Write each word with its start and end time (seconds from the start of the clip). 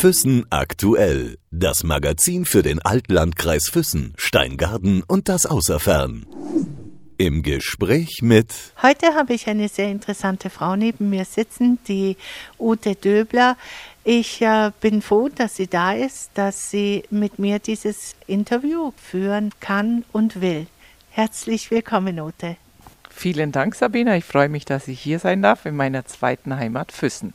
Füssen 0.00 0.46
aktuell. 0.48 1.36
Das 1.50 1.84
Magazin 1.84 2.46
für 2.46 2.62
den 2.62 2.80
Altlandkreis 2.80 3.68
Füssen, 3.68 4.14
Steingarten 4.16 5.02
und 5.02 5.28
das 5.28 5.44
Außerfern. 5.44 6.24
Im 7.18 7.42
Gespräch 7.42 8.20
mit. 8.22 8.50
Heute 8.80 9.14
habe 9.14 9.34
ich 9.34 9.46
eine 9.46 9.68
sehr 9.68 9.90
interessante 9.90 10.48
Frau 10.48 10.74
neben 10.74 11.10
mir 11.10 11.26
sitzen, 11.26 11.78
die 11.86 12.16
Ute 12.58 12.94
Döbler. 12.94 13.58
Ich 14.02 14.40
äh, 14.40 14.70
bin 14.80 15.02
froh, 15.02 15.28
dass 15.28 15.56
sie 15.56 15.66
da 15.66 15.92
ist, 15.92 16.30
dass 16.32 16.70
sie 16.70 17.02
mit 17.10 17.38
mir 17.38 17.58
dieses 17.58 18.14
Interview 18.26 18.92
führen 18.96 19.52
kann 19.60 20.06
und 20.12 20.40
will. 20.40 20.66
Herzlich 21.10 21.70
willkommen, 21.70 22.18
Ute. 22.18 22.56
Vielen 23.10 23.52
Dank, 23.52 23.74
Sabina. 23.74 24.16
Ich 24.16 24.24
freue 24.24 24.48
mich, 24.48 24.64
dass 24.64 24.88
ich 24.88 24.98
hier 24.98 25.18
sein 25.18 25.42
darf 25.42 25.66
in 25.66 25.76
meiner 25.76 26.06
zweiten 26.06 26.56
Heimat 26.56 26.90
Füssen, 26.90 27.34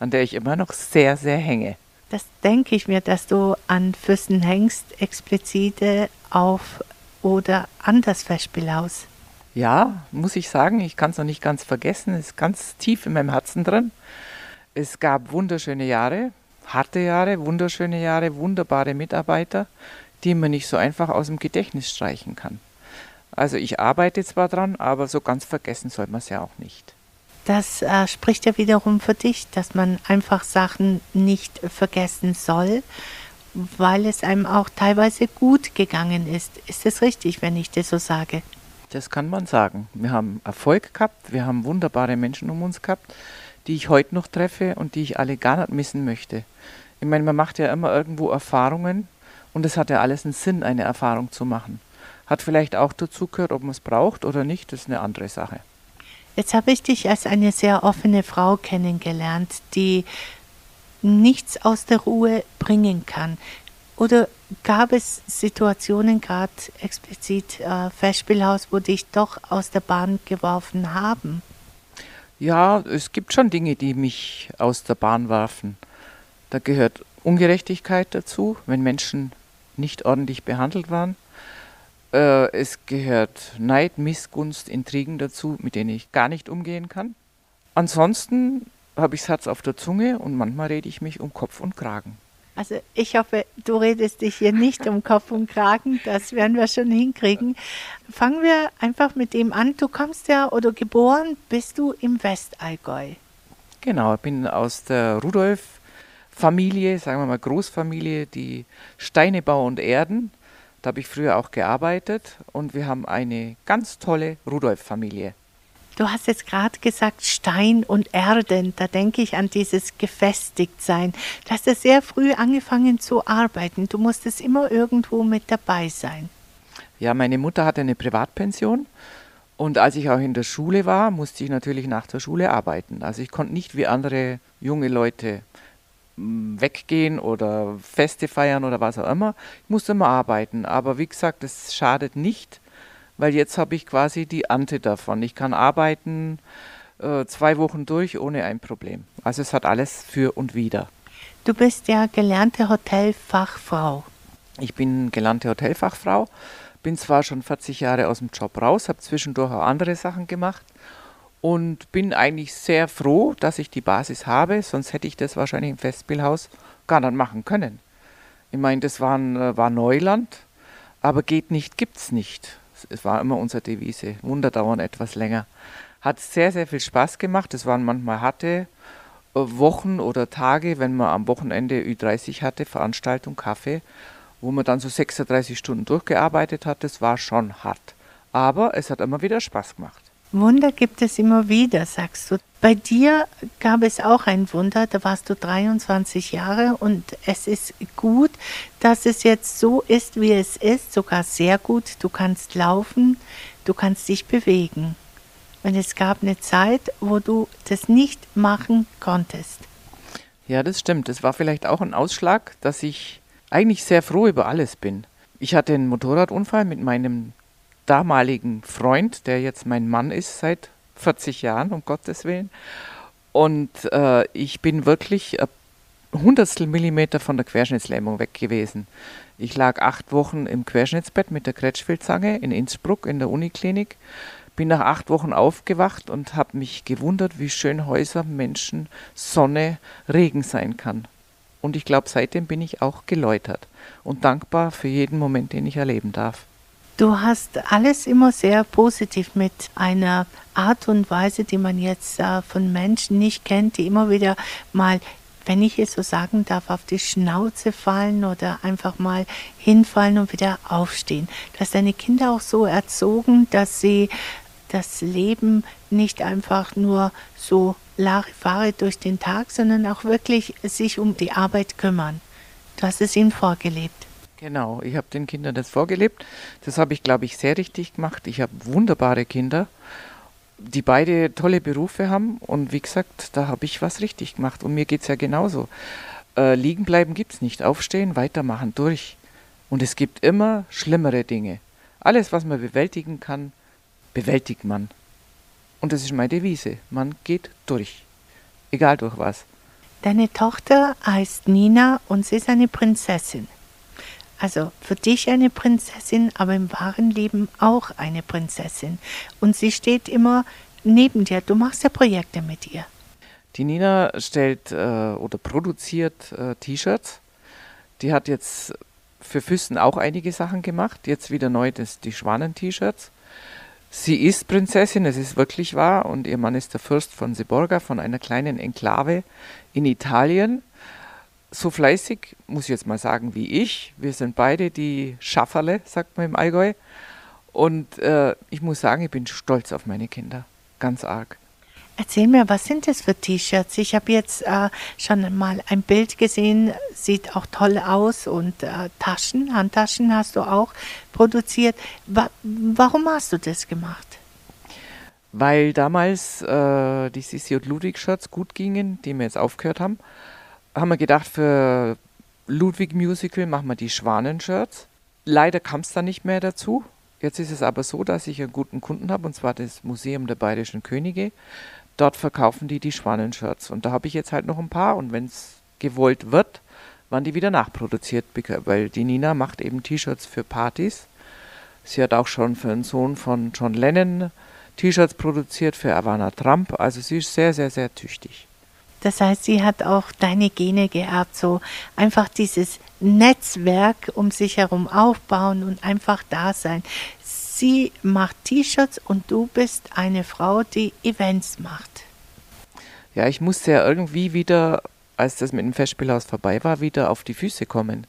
an 0.00 0.10
der 0.10 0.24
ich 0.24 0.34
immer 0.34 0.56
noch 0.56 0.72
sehr, 0.72 1.16
sehr 1.16 1.38
hänge. 1.38 1.76
Das 2.10 2.24
denke 2.42 2.74
ich 2.74 2.88
mir, 2.88 3.00
dass 3.00 3.28
du 3.28 3.54
an 3.68 3.94
Füssen 3.94 4.42
hängst, 4.42 5.00
explizite 5.00 6.10
auf 6.28 6.82
oder 7.22 7.68
an 7.82 8.02
das 8.02 8.24
Festspielhaus. 8.24 9.06
Ja, 9.54 10.02
muss 10.10 10.36
ich 10.36 10.48
sagen, 10.48 10.80
ich 10.80 10.96
kann 10.96 11.12
es 11.12 11.18
noch 11.18 11.24
nicht 11.24 11.40
ganz 11.40 11.62
vergessen, 11.62 12.14
ist 12.14 12.36
ganz 12.36 12.76
tief 12.76 13.06
in 13.06 13.12
meinem 13.12 13.30
Herzen 13.30 13.62
drin. 13.62 13.92
Es 14.74 14.98
gab 14.98 15.32
wunderschöne 15.32 15.84
Jahre, 15.84 16.32
harte 16.66 17.00
Jahre, 17.00 17.44
wunderschöne 17.44 18.02
Jahre, 18.02 18.34
wunderbare 18.36 18.94
Mitarbeiter, 18.94 19.66
die 20.24 20.34
man 20.34 20.50
nicht 20.50 20.66
so 20.66 20.76
einfach 20.76 21.08
aus 21.08 21.28
dem 21.28 21.38
Gedächtnis 21.38 21.90
streichen 21.90 22.34
kann. 22.34 22.60
Also 23.30 23.56
ich 23.56 23.78
arbeite 23.78 24.24
zwar 24.24 24.48
dran, 24.48 24.76
aber 24.76 25.06
so 25.06 25.20
ganz 25.20 25.44
vergessen 25.44 25.90
soll 25.90 26.08
man 26.08 26.18
es 26.18 26.28
ja 26.28 26.40
auch 26.40 26.58
nicht. 26.58 26.94
Das 27.44 27.82
äh, 27.82 28.06
spricht 28.06 28.46
ja 28.46 28.56
wiederum 28.58 29.00
für 29.00 29.14
dich, 29.14 29.48
dass 29.50 29.74
man 29.74 29.98
einfach 30.06 30.44
Sachen 30.44 31.00
nicht 31.14 31.58
vergessen 31.58 32.34
soll, 32.34 32.82
weil 33.54 34.06
es 34.06 34.22
einem 34.22 34.46
auch 34.46 34.68
teilweise 34.68 35.26
gut 35.26 35.74
gegangen 35.74 36.32
ist. 36.32 36.52
Ist 36.66 36.86
es 36.86 37.02
richtig, 37.02 37.42
wenn 37.42 37.56
ich 37.56 37.70
das 37.70 37.90
so 37.90 37.98
sage? 37.98 38.42
Das 38.90 39.08
kann 39.08 39.28
man 39.28 39.46
sagen. 39.46 39.88
Wir 39.94 40.10
haben 40.10 40.40
Erfolg 40.44 40.92
gehabt, 40.92 41.32
wir 41.32 41.46
haben 41.46 41.64
wunderbare 41.64 42.16
Menschen 42.16 42.50
um 42.50 42.62
uns 42.62 42.82
gehabt, 42.82 43.14
die 43.66 43.74
ich 43.74 43.88
heute 43.88 44.14
noch 44.14 44.26
treffe 44.26 44.74
und 44.74 44.94
die 44.94 45.02
ich 45.02 45.18
alle 45.18 45.36
gar 45.36 45.56
nicht 45.58 45.70
missen 45.70 46.04
möchte. 46.04 46.44
Ich 47.00 47.08
meine, 47.08 47.24
man 47.24 47.36
macht 47.36 47.58
ja 47.58 47.72
immer 47.72 47.94
irgendwo 47.94 48.30
Erfahrungen 48.30 49.08
und 49.52 49.64
es 49.64 49.76
hat 49.76 49.90
ja 49.90 50.00
alles 50.00 50.24
einen 50.24 50.34
Sinn, 50.34 50.62
eine 50.62 50.82
Erfahrung 50.82 51.32
zu 51.32 51.44
machen. 51.44 51.80
Hat 52.26 52.42
vielleicht 52.42 52.76
auch 52.76 52.92
dazu 52.92 53.26
gehört, 53.26 53.52
ob 53.52 53.62
man 53.62 53.70
es 53.70 53.80
braucht 53.80 54.24
oder 54.24 54.44
nicht, 54.44 54.72
das 54.72 54.82
ist 54.82 54.86
eine 54.86 55.00
andere 55.00 55.28
Sache. 55.28 55.60
Jetzt 56.36 56.54
habe 56.54 56.72
ich 56.72 56.82
dich 56.82 57.08
als 57.08 57.26
eine 57.26 57.52
sehr 57.52 57.84
offene 57.84 58.22
Frau 58.22 58.56
kennengelernt, 58.56 59.62
die 59.74 60.04
nichts 61.02 61.62
aus 61.64 61.84
der 61.84 61.98
Ruhe 61.98 62.44
bringen 62.58 63.04
kann. 63.06 63.38
Oder 63.96 64.28
gab 64.62 64.92
es 64.92 65.20
Situationen, 65.26 66.20
gerade 66.20 66.52
explizit 66.80 67.60
äh, 67.60 67.90
Festspielhaus, 67.90 68.68
wo 68.70 68.78
dich 68.78 69.06
doch 69.12 69.38
aus 69.50 69.70
der 69.70 69.80
Bahn 69.80 70.18
geworfen 70.24 70.94
haben? 70.94 71.42
Ja, 72.38 72.80
es 72.80 73.12
gibt 73.12 73.34
schon 73.34 73.50
Dinge, 73.50 73.76
die 73.76 73.92
mich 73.92 74.48
aus 74.56 74.82
der 74.84 74.94
Bahn 74.94 75.28
werfen. 75.28 75.76
Da 76.48 76.58
gehört 76.58 77.04
Ungerechtigkeit 77.22 78.08
dazu, 78.12 78.56
wenn 78.64 78.80
Menschen 78.80 79.32
nicht 79.76 80.06
ordentlich 80.06 80.44
behandelt 80.44 80.90
waren. 80.90 81.16
Äh, 82.12 82.50
es 82.52 82.78
gehört 82.86 83.52
Neid, 83.58 83.98
Missgunst, 83.98 84.68
Intrigen 84.68 85.18
dazu, 85.18 85.56
mit 85.60 85.74
denen 85.74 85.90
ich 85.90 86.10
gar 86.12 86.28
nicht 86.28 86.48
umgehen 86.48 86.88
kann. 86.88 87.14
Ansonsten 87.74 88.66
habe 88.96 89.14
ich 89.14 89.28
Herz 89.28 89.46
auf 89.46 89.62
der 89.62 89.76
Zunge 89.76 90.18
und 90.18 90.34
manchmal 90.34 90.68
rede 90.68 90.88
ich 90.88 91.00
mich 91.00 91.20
um 91.20 91.32
Kopf 91.32 91.60
und 91.60 91.76
Kragen. 91.76 92.18
Also 92.56 92.80
ich 92.94 93.16
hoffe, 93.16 93.46
du 93.64 93.76
redest 93.76 94.20
dich 94.20 94.36
hier 94.36 94.52
nicht 94.52 94.86
um 94.86 95.04
Kopf 95.04 95.30
und 95.30 95.48
Kragen, 95.48 96.00
das 96.04 96.32
werden 96.32 96.56
wir 96.56 96.66
schon 96.66 96.90
hinkriegen. 96.90 97.56
Fangen 98.10 98.42
wir 98.42 98.70
einfach 98.80 99.14
mit 99.14 99.32
dem 99.32 99.52
an. 99.52 99.76
Du 99.76 99.88
kommst 99.88 100.28
ja 100.28 100.50
oder 100.50 100.72
geboren 100.72 101.36
bist 101.48 101.78
du 101.78 101.94
im 102.00 102.22
Westallgäu. 102.22 103.12
Genau, 103.80 104.14
ich 104.14 104.20
bin 104.20 104.46
aus 104.46 104.84
der 104.84 105.22
Rudolf-Familie, 105.22 106.98
sagen 106.98 107.22
wir 107.22 107.26
mal 107.26 107.38
Großfamilie, 107.38 108.26
die 108.26 108.66
Steine, 108.98 109.40
Bau 109.40 109.64
und 109.64 109.78
Erden 109.78 110.30
da 110.82 110.88
habe 110.88 111.00
ich 111.00 111.06
früher 111.06 111.36
auch 111.36 111.50
gearbeitet 111.50 112.36
und 112.52 112.74
wir 112.74 112.86
haben 112.86 113.06
eine 113.06 113.56
ganz 113.66 113.98
tolle 113.98 114.36
Rudolf-Familie. 114.46 115.34
Du 115.96 116.08
hast 116.08 116.28
jetzt 116.28 116.46
gerade 116.46 116.78
gesagt 116.80 117.22
Stein 117.22 117.84
und 117.84 118.14
Erden. 118.14 118.72
Da 118.76 118.86
denke 118.86 119.20
ich 119.20 119.36
an 119.36 119.50
dieses 119.50 119.98
Gefestigtsein. 119.98 121.12
Du 121.44 121.50
hast 121.50 121.66
ja 121.66 121.74
sehr 121.74 122.00
früh 122.00 122.32
angefangen 122.32 122.98
zu 122.98 123.26
arbeiten. 123.26 123.86
Du 123.88 123.98
musstest 123.98 124.40
immer 124.40 124.70
irgendwo 124.70 125.22
mit 125.22 125.44
dabei 125.48 125.88
sein. 125.88 126.30
Ja, 126.98 127.12
meine 127.12 127.36
Mutter 127.36 127.66
hatte 127.66 127.82
eine 127.82 127.94
Privatpension 127.94 128.86
und 129.60 129.76
als 129.76 129.94
ich 129.96 130.08
auch 130.08 130.18
in 130.18 130.32
der 130.32 130.42
Schule 130.42 130.86
war, 130.86 131.10
musste 131.10 131.44
ich 131.44 131.50
natürlich 131.50 131.86
nach 131.86 132.06
der 132.06 132.18
Schule 132.18 132.50
arbeiten. 132.50 133.02
Also 133.02 133.20
ich 133.20 133.30
konnte 133.30 133.52
nicht 133.52 133.76
wie 133.76 133.86
andere 133.86 134.38
junge 134.58 134.88
Leute 134.88 135.42
weggehen 136.56 137.18
oder 137.18 137.76
Feste 137.82 138.28
feiern 138.28 138.64
oder 138.64 138.80
was 138.80 138.98
auch 138.98 139.10
immer. 139.10 139.34
Ich 139.64 139.70
muss 139.70 139.88
immer 139.88 140.08
arbeiten. 140.08 140.64
Aber 140.64 140.98
wie 140.98 141.06
gesagt, 141.06 141.42
das 141.42 141.74
schadet 141.74 142.16
nicht, 142.16 142.60
weil 143.16 143.34
jetzt 143.34 143.58
habe 143.58 143.74
ich 143.74 143.86
quasi 143.86 144.26
die 144.26 144.50
Ante 144.50 144.80
davon. 144.80 145.22
Ich 145.22 145.34
kann 145.34 145.54
arbeiten 145.54 146.38
äh, 146.98 147.24
zwei 147.26 147.56
Wochen 147.58 147.86
durch 147.86 148.18
ohne 148.18 148.44
ein 148.44 148.60
Problem. 148.60 149.04
Also 149.24 149.42
es 149.42 149.52
hat 149.52 149.66
alles 149.66 150.04
für 150.06 150.32
und 150.32 150.54
wieder. 150.54 150.88
Du 151.44 151.54
bist 151.54 151.88
ja 151.88 152.06
gelernte 152.06 152.68
Hotelfachfrau. 152.68 154.04
Ich 154.58 154.74
bin 154.74 155.10
gelernte 155.10 155.48
Hotelfachfrau, 155.48 156.28
bin 156.82 156.98
zwar 156.98 157.22
schon 157.22 157.42
40 157.42 157.80
Jahre 157.80 158.08
aus 158.08 158.18
dem 158.18 158.28
Job 158.32 158.60
raus, 158.60 158.90
habe 158.90 158.98
zwischendurch 158.98 159.50
auch 159.50 159.62
andere 159.62 159.96
Sachen 159.96 160.26
gemacht 160.26 160.64
und 161.40 161.90
bin 161.92 162.12
eigentlich 162.12 162.54
sehr 162.54 162.88
froh, 162.88 163.34
dass 163.38 163.58
ich 163.58 163.70
die 163.70 163.80
Basis 163.80 164.26
habe, 164.26 164.62
sonst 164.62 164.92
hätte 164.92 165.06
ich 165.06 165.16
das 165.16 165.36
wahrscheinlich 165.36 165.70
im 165.70 165.78
Festspielhaus 165.78 166.50
gar 166.86 167.00
nicht 167.00 167.14
machen 167.14 167.44
können. 167.44 167.78
Ich 168.52 168.58
meine, 168.58 168.80
das 168.80 169.00
war, 169.00 169.18
äh, 169.18 169.56
war 169.56 169.70
Neuland, 169.70 170.38
aber 171.00 171.22
geht 171.22 171.50
nicht, 171.50 171.78
gibt's 171.78 172.12
nicht. 172.12 172.58
Es 172.88 173.04
war 173.04 173.20
immer 173.20 173.36
unsere 173.36 173.60
Devise. 173.60 174.16
Wunder 174.22 174.50
dauern 174.50 174.80
etwas 174.80 175.14
länger. 175.14 175.46
Hat 176.00 176.18
sehr, 176.18 176.50
sehr 176.50 176.66
viel 176.66 176.80
Spaß 176.80 177.18
gemacht. 177.18 177.52
Es 177.54 177.66
waren 177.66 177.84
manchmal 177.84 178.20
harte 178.20 178.66
äh, 179.34 179.40
Wochen 179.40 180.00
oder 180.00 180.30
Tage, 180.30 180.78
wenn 180.78 180.96
man 180.96 181.08
am 181.08 181.28
Wochenende 181.28 181.80
Ü30 181.80 182.42
hatte, 182.42 182.64
Veranstaltung, 182.64 183.36
Kaffee, 183.36 183.82
wo 184.40 184.50
man 184.50 184.64
dann 184.64 184.80
so 184.80 184.88
36 184.88 185.58
Stunden 185.58 185.84
durchgearbeitet 185.84 186.66
hat. 186.66 186.82
Das 186.84 187.00
war 187.00 187.18
schon 187.18 187.62
hart. 187.62 187.94
Aber 188.32 188.76
es 188.76 188.90
hat 188.90 189.00
immer 189.00 189.22
wieder 189.22 189.40
Spaß 189.40 189.76
gemacht. 189.76 190.09
Wunder 190.32 190.70
gibt 190.70 191.02
es 191.02 191.18
immer 191.18 191.48
wieder, 191.48 191.86
sagst 191.86 192.30
du. 192.30 192.36
Bei 192.60 192.74
dir 192.74 193.26
gab 193.58 193.82
es 193.82 194.00
auch 194.00 194.26
ein 194.26 194.52
Wunder, 194.52 194.86
da 194.86 195.02
warst 195.02 195.28
du 195.30 195.34
23 195.34 196.32
Jahre 196.32 196.76
und 196.78 197.16
es 197.26 197.46
ist 197.46 197.74
gut, 197.96 198.30
dass 198.80 199.06
es 199.06 199.22
jetzt 199.22 199.58
so 199.58 199.82
ist, 199.88 200.20
wie 200.20 200.32
es 200.32 200.56
ist, 200.56 200.92
sogar 200.92 201.24
sehr 201.24 201.58
gut. 201.58 201.96
Du 202.00 202.08
kannst 202.08 202.54
laufen, 202.54 203.16
du 203.64 203.74
kannst 203.74 204.08
dich 204.08 204.26
bewegen. 204.26 204.94
Und 205.62 205.74
es 205.74 205.94
gab 205.94 206.22
eine 206.22 206.38
Zeit, 206.38 206.92
wo 207.00 207.18
du 207.18 207.48
das 207.68 207.88
nicht 207.88 208.36
machen 208.36 208.86
konntest. 209.00 209.60
Ja, 210.46 210.62
das 210.62 210.80
stimmt. 210.80 211.08
Es 211.08 211.22
war 211.22 211.32
vielleicht 211.32 211.66
auch 211.66 211.80
ein 211.80 211.94
Ausschlag, 211.94 212.56
dass 212.60 212.82
ich 212.82 213.20
eigentlich 213.50 213.84
sehr 213.84 214.02
froh 214.02 214.26
über 214.26 214.46
alles 214.46 214.76
bin. 214.76 215.06
Ich 215.38 215.54
hatte 215.54 215.74
einen 215.74 215.88
Motorradunfall 215.88 216.64
mit 216.64 216.80
meinem 216.80 217.32
damaligen 217.86 218.62
Freund, 218.62 219.26
der 219.26 219.40
jetzt 219.40 219.66
mein 219.66 219.88
Mann 219.88 220.10
ist 220.10 220.38
seit 220.38 220.70
40 220.96 221.42
Jahren, 221.42 221.70
um 221.72 221.82
Gottes 221.84 222.24
Willen. 222.24 222.50
Und 223.32 223.70
äh, 223.92 224.24
ich 224.32 224.60
bin 224.60 224.86
wirklich 224.86 225.40
ein 225.40 225.48
Hundertstel 226.12 226.66
Millimeter 226.66 227.20
von 227.20 227.36
der 227.36 227.46
Querschnittslähmung 227.46 228.18
weg 228.18 228.34
gewesen. 228.34 228.86
Ich 229.38 229.56
lag 229.56 229.80
acht 229.80 230.12
Wochen 230.12 230.46
im 230.46 230.64
Querschnittsbett 230.64 231.30
mit 231.30 231.46
der 231.46 231.52
Kretschfeldzange 231.52 232.38
in 232.38 232.50
Innsbruck 232.50 233.06
in 233.06 233.18
der 233.18 233.30
Uniklinik. 233.30 233.96
Bin 234.56 234.68
nach 234.68 234.80
acht 234.80 235.08
Wochen 235.08 235.32
aufgewacht 235.32 236.10
und 236.10 236.34
habe 236.34 236.58
mich 236.58 236.84
gewundert, 236.84 237.38
wie 237.38 237.48
schön 237.48 237.86
Häuser, 237.86 238.24
Menschen, 238.24 238.88
Sonne, 239.14 239.78
Regen 240.08 240.42
sein 240.42 240.76
kann. 240.76 241.06
Und 241.62 241.76
ich 241.76 241.84
glaube, 241.84 242.08
seitdem 242.08 242.46
bin 242.46 242.60
ich 242.60 242.82
auch 242.82 243.06
geläutert 243.06 243.66
und 244.02 244.24
dankbar 244.24 244.70
für 244.70 244.88
jeden 244.88 245.18
Moment, 245.18 245.52
den 245.52 245.66
ich 245.66 245.76
erleben 245.76 246.12
darf. 246.12 246.44
Du 247.00 247.18
hast 247.18 247.72
alles 247.72 248.06
immer 248.06 248.30
sehr 248.30 248.62
positiv 248.62 249.34
mit 249.34 249.54
einer 249.74 250.26
Art 250.52 250.86
und 250.86 251.10
Weise, 251.10 251.44
die 251.44 251.56
man 251.56 251.78
jetzt 251.78 252.20
äh, 252.20 252.42
von 252.42 252.74
Menschen 252.74 253.18
nicht 253.18 253.42
kennt, 253.46 253.78
die 253.78 253.86
immer 253.86 254.10
wieder 254.10 254.36
mal, 254.74 255.00
wenn 255.46 255.62
ich 255.62 255.78
es 255.78 255.94
so 255.94 256.02
sagen 256.02 256.44
darf, 256.44 256.68
auf 256.68 256.84
die 256.84 256.98
Schnauze 256.98 257.72
fallen 257.72 258.22
oder 258.26 258.58
einfach 258.60 258.98
mal 258.98 259.24
hinfallen 259.56 260.18
und 260.18 260.30
wieder 260.34 260.58
aufstehen. 260.68 261.26
Du 261.54 261.60
hast 261.60 261.74
deine 261.74 261.94
Kinder 261.94 262.32
auch 262.32 262.42
so 262.42 262.66
erzogen, 262.66 263.48
dass 263.50 263.80
sie 263.80 264.10
das 264.68 265.00
Leben 265.00 265.64
nicht 265.88 266.20
einfach 266.20 266.76
nur 266.76 267.12
so 267.34 267.76
Larifare 267.96 268.74
durch 268.74 268.98
den 268.98 269.18
Tag, 269.18 269.52
sondern 269.52 269.86
auch 269.86 270.04
wirklich 270.04 270.52
sich 270.62 270.98
um 270.98 271.16
die 271.16 271.32
Arbeit 271.32 271.78
kümmern. 271.78 272.20
Du 272.76 272.86
hast 272.86 273.00
es 273.00 273.16
ihnen 273.16 273.32
vorgelebt. 273.32 274.09
Genau, 274.40 274.80
ich 274.82 274.96
habe 274.96 275.06
den 275.12 275.26
Kindern 275.26 275.54
das 275.54 275.68
vorgelebt. 275.68 276.24
Das 276.64 276.78
habe 276.78 276.94
ich, 276.94 277.02
glaube 277.02 277.26
ich, 277.26 277.36
sehr 277.36 277.58
richtig 277.58 277.94
gemacht. 277.94 278.26
Ich 278.26 278.40
habe 278.40 278.50
wunderbare 278.64 279.26
Kinder, 279.26 279.66
die 280.56 280.80
beide 280.80 281.34
tolle 281.34 281.60
Berufe 281.60 282.08
haben. 282.08 282.38
Und 282.38 282.72
wie 282.72 282.80
gesagt, 282.80 283.36
da 283.36 283.48
habe 283.48 283.66
ich 283.66 283.82
was 283.82 284.00
richtig 284.00 284.36
gemacht. 284.36 284.64
Und 284.64 284.72
mir 284.72 284.86
geht 284.86 285.02
es 285.02 285.08
ja 285.08 285.16
genauso. 285.16 285.68
Äh, 286.38 286.54
liegen 286.54 286.86
bleiben 286.86 287.12
gibt 287.12 287.34
es 287.34 287.42
nicht. 287.42 287.62
Aufstehen, 287.62 288.16
weitermachen, 288.16 288.74
durch. 288.74 289.18
Und 289.68 289.82
es 289.82 289.94
gibt 289.94 290.24
immer 290.24 290.64
schlimmere 290.70 291.22
Dinge. 291.22 291.60
Alles, 292.00 292.32
was 292.32 292.46
man 292.46 292.62
bewältigen 292.62 293.20
kann, 293.20 293.52
bewältigt 294.14 294.64
man. 294.64 294.88
Und 295.82 295.92
das 295.92 296.02
ist 296.02 296.12
meine 296.12 296.30
Devise. 296.30 296.78
Man 296.88 297.14
geht 297.24 297.50
durch. 297.66 298.04
Egal 298.70 298.96
durch 298.96 299.18
was. 299.18 299.44
Deine 300.00 300.32
Tochter 300.32 300.96
heißt 301.04 301.46
Nina 301.46 302.00
und 302.08 302.24
sie 302.24 302.36
ist 302.36 302.48
eine 302.48 302.68
Prinzessin. 302.68 303.46
Also 304.40 304.72
für 304.80 304.94
dich 304.94 305.28
eine 305.28 305.50
Prinzessin, 305.50 306.32
aber 306.34 306.54
im 306.54 306.72
wahren 306.72 307.10
Leben 307.10 307.48
auch 307.58 307.90
eine 307.98 308.22
Prinzessin. 308.22 308.98
Und 309.38 309.54
sie 309.54 309.70
steht 309.70 310.08
immer 310.08 310.46
neben 310.82 311.24
dir. 311.24 311.42
Du 311.42 311.54
machst 311.54 311.84
ja 311.84 311.90
Projekte 311.90 312.40
mit 312.40 312.66
ihr. 312.66 312.86
Die 313.56 313.64
Nina 313.64 314.12
stellt 314.18 314.72
äh, 314.72 314.74
oder 314.74 315.36
produziert 315.36 316.32
äh, 316.32 316.54
T-Shirts. 316.54 317.20
Die 318.00 318.14
hat 318.14 318.28
jetzt 318.28 318.72
für 319.20 319.42
Füssen 319.42 319.76
auch 319.76 319.98
einige 319.98 320.32
Sachen 320.32 320.62
gemacht. 320.62 321.06
Jetzt 321.06 321.30
wieder 321.30 321.50
neu 321.50 321.70
das, 321.70 322.00
die 322.00 322.12
Schwanen-T-Shirts. 322.12 323.10
Sie 323.90 324.16
ist 324.22 324.46
Prinzessin, 324.46 325.04
es 325.04 325.16
ist 325.16 325.36
wirklich 325.36 325.74
wahr, 325.74 326.06
und 326.06 326.28
ihr 326.28 326.38
Mann 326.38 326.54
ist 326.54 326.74
der 326.74 326.80
Fürst 326.80 327.12
von 327.12 327.34
Seborga, 327.34 327.80
von 327.80 327.98
einer 327.98 328.20
kleinen 328.20 328.58
Enklave 328.58 329.24
in 329.72 329.84
Italien. 329.84 330.62
So 331.52 331.70
fleißig, 331.70 332.36
muss 332.46 332.64
ich 332.64 332.68
jetzt 332.70 332.86
mal 332.86 332.98
sagen, 332.98 333.34
wie 333.34 333.62
ich. 333.62 333.92
Wir 333.96 334.12
sind 334.12 334.36
beide 334.36 334.70
die 334.70 335.16
Schafferle, 335.18 335.80
sagt 335.84 336.16
man 336.16 336.26
im 336.26 336.36
Allgäu. 336.36 336.74
Und 337.52 337.98
äh, 337.98 338.36
ich 338.50 338.62
muss 338.62 338.80
sagen, 338.80 339.02
ich 339.02 339.10
bin 339.10 339.26
stolz 339.26 339.72
auf 339.72 339.86
meine 339.86 340.06
Kinder. 340.06 340.44
Ganz 340.78 341.02
arg. 341.02 341.38
Erzähl 341.96 342.28
mir, 342.28 342.48
was 342.48 342.64
sind 342.64 342.86
das 342.86 343.02
für 343.02 343.14
T-Shirts? 343.14 343.76
Ich 343.76 343.94
habe 343.94 344.12
jetzt 344.12 344.40
äh, 344.46 344.70
schon 344.96 345.36
mal 345.36 345.62
ein 345.68 345.82
Bild 345.82 346.16
gesehen, 346.16 346.72
sieht 346.94 347.36
auch 347.36 347.44
toll 347.50 347.76
aus 347.78 348.26
und 348.26 348.62
äh, 348.62 348.88
Taschen, 348.98 349.54
Handtaschen 349.54 350.14
hast 350.14 350.36
du 350.36 350.40
auch 350.40 350.72
produziert. 351.12 351.76
Wa 352.06 352.30
warum 352.42 353.06
hast 353.06 353.34
du 353.34 353.38
das 353.38 353.68
gemacht? 353.68 354.06
Weil 355.32 355.74
damals 355.74 356.40
äh, 356.40 357.10
die 357.10 357.20
Sissi 357.20 357.54
und 357.56 357.66
Ludwig 357.66 357.98
Shirts 357.98 358.30
gut 358.30 358.54
gingen, 358.54 358.98
die 359.02 359.12
wir 359.12 359.24
jetzt 359.24 359.36
aufgehört 359.36 359.80
haben, 359.80 359.98
haben 360.74 360.88
wir 360.88 360.96
gedacht, 360.96 361.26
für 361.26 361.96
Ludwig 362.46 362.94
Musical 362.94 363.46
machen 363.46 363.68
wir 363.68 363.76
die 363.76 363.90
Schwanen-Shirts. 363.90 364.86
Leider 365.24 365.60
kam 365.60 365.80
es 365.80 365.92
dann 365.92 366.04
nicht 366.04 366.24
mehr 366.24 366.40
dazu. 366.40 366.84
Jetzt 367.20 367.38
ist 367.38 367.50
es 367.50 367.62
aber 367.62 367.82
so, 367.82 368.02
dass 368.04 368.26
ich 368.26 368.40
einen 368.40 368.52
guten 368.52 368.80
Kunden 368.80 369.10
habe, 369.10 369.26
und 369.26 369.34
zwar 369.34 369.52
das 369.52 369.84
Museum 369.84 370.26
der 370.26 370.36
Bayerischen 370.36 370.82
Könige 370.82 371.32
dort 372.00 372.16
verkaufen 372.16 372.68
die 372.68 372.80
die 372.80 372.92
Schwannenshirts. 372.92 373.70
Und 373.70 373.84
da 373.84 373.90
habe 373.90 374.08
ich 374.08 374.14
jetzt 374.14 374.32
halt 374.32 374.46
noch 374.46 374.58
ein 374.58 374.68
paar 374.68 374.96
und 374.96 375.12
wenn 375.12 375.26
es 375.26 375.56
gewollt 375.78 376.32
wird, 376.32 376.60
waren 377.10 377.24
die 377.24 377.34
wieder 377.34 377.50
nachproduziert, 377.50 378.24
weil 378.64 378.88
die 378.88 379.04
Nina 379.04 379.34
macht 379.34 379.60
eben 379.60 379.82
T-Shirts 379.82 380.26
für 380.26 380.44
Partys. 380.44 381.06
Sie 381.84 382.02
hat 382.02 382.14
auch 382.14 382.26
schon 382.26 382.56
für 382.56 382.70
einen 382.70 382.84
Sohn 382.84 383.16
von 383.16 383.52
John 383.52 383.74
Lennon 383.74 384.30
T-Shirts 384.76 385.14
produziert, 385.14 385.76
für 385.76 385.90
Ivana 385.90 386.30
Trump. 386.30 386.78
Also 386.78 387.00
sie 387.00 387.18
ist 387.18 387.34
sehr, 387.34 387.52
sehr, 387.52 387.70
sehr 387.70 387.94
tüchtig. 387.94 388.46
Das 389.00 389.20
heißt, 389.20 389.44
sie 389.44 389.62
hat 389.62 389.82
auch 389.82 390.12
deine 390.18 390.50
Gene 390.50 390.88
geerbt, 390.88 391.36
so 391.36 391.60
einfach 391.96 392.28
dieses 392.28 392.78
Netzwerk 393.00 394.12
um 394.14 394.30
sich 394.30 394.58
herum 394.58 394.88
aufbauen 394.88 395.62
und 395.62 395.82
einfach 395.84 396.22
da 396.28 396.52
sein. 396.52 396.82
Sie 397.22 397.92
macht 398.02 398.36
T-Shirts 398.44 399.00
und 399.04 399.30
du 399.30 399.48
bist 399.52 399.90
eine 399.94 400.24
Frau, 400.24 400.62
die 400.62 400.92
Events 401.02 401.58
macht. 401.58 402.04
Ja, 403.14 403.26
ich 403.26 403.40
musste 403.40 403.72
ja 403.72 403.86
irgendwie 403.86 404.32
wieder, 404.32 404.82
als 405.16 405.36
das 405.36 405.52
mit 405.52 405.64
dem 405.64 405.72
Festspielhaus 405.72 406.24
vorbei 406.24 406.62
war, 406.62 406.80
wieder 406.80 407.10
auf 407.10 407.24
die 407.24 407.34
Füße 407.34 407.66
kommen. 407.66 408.06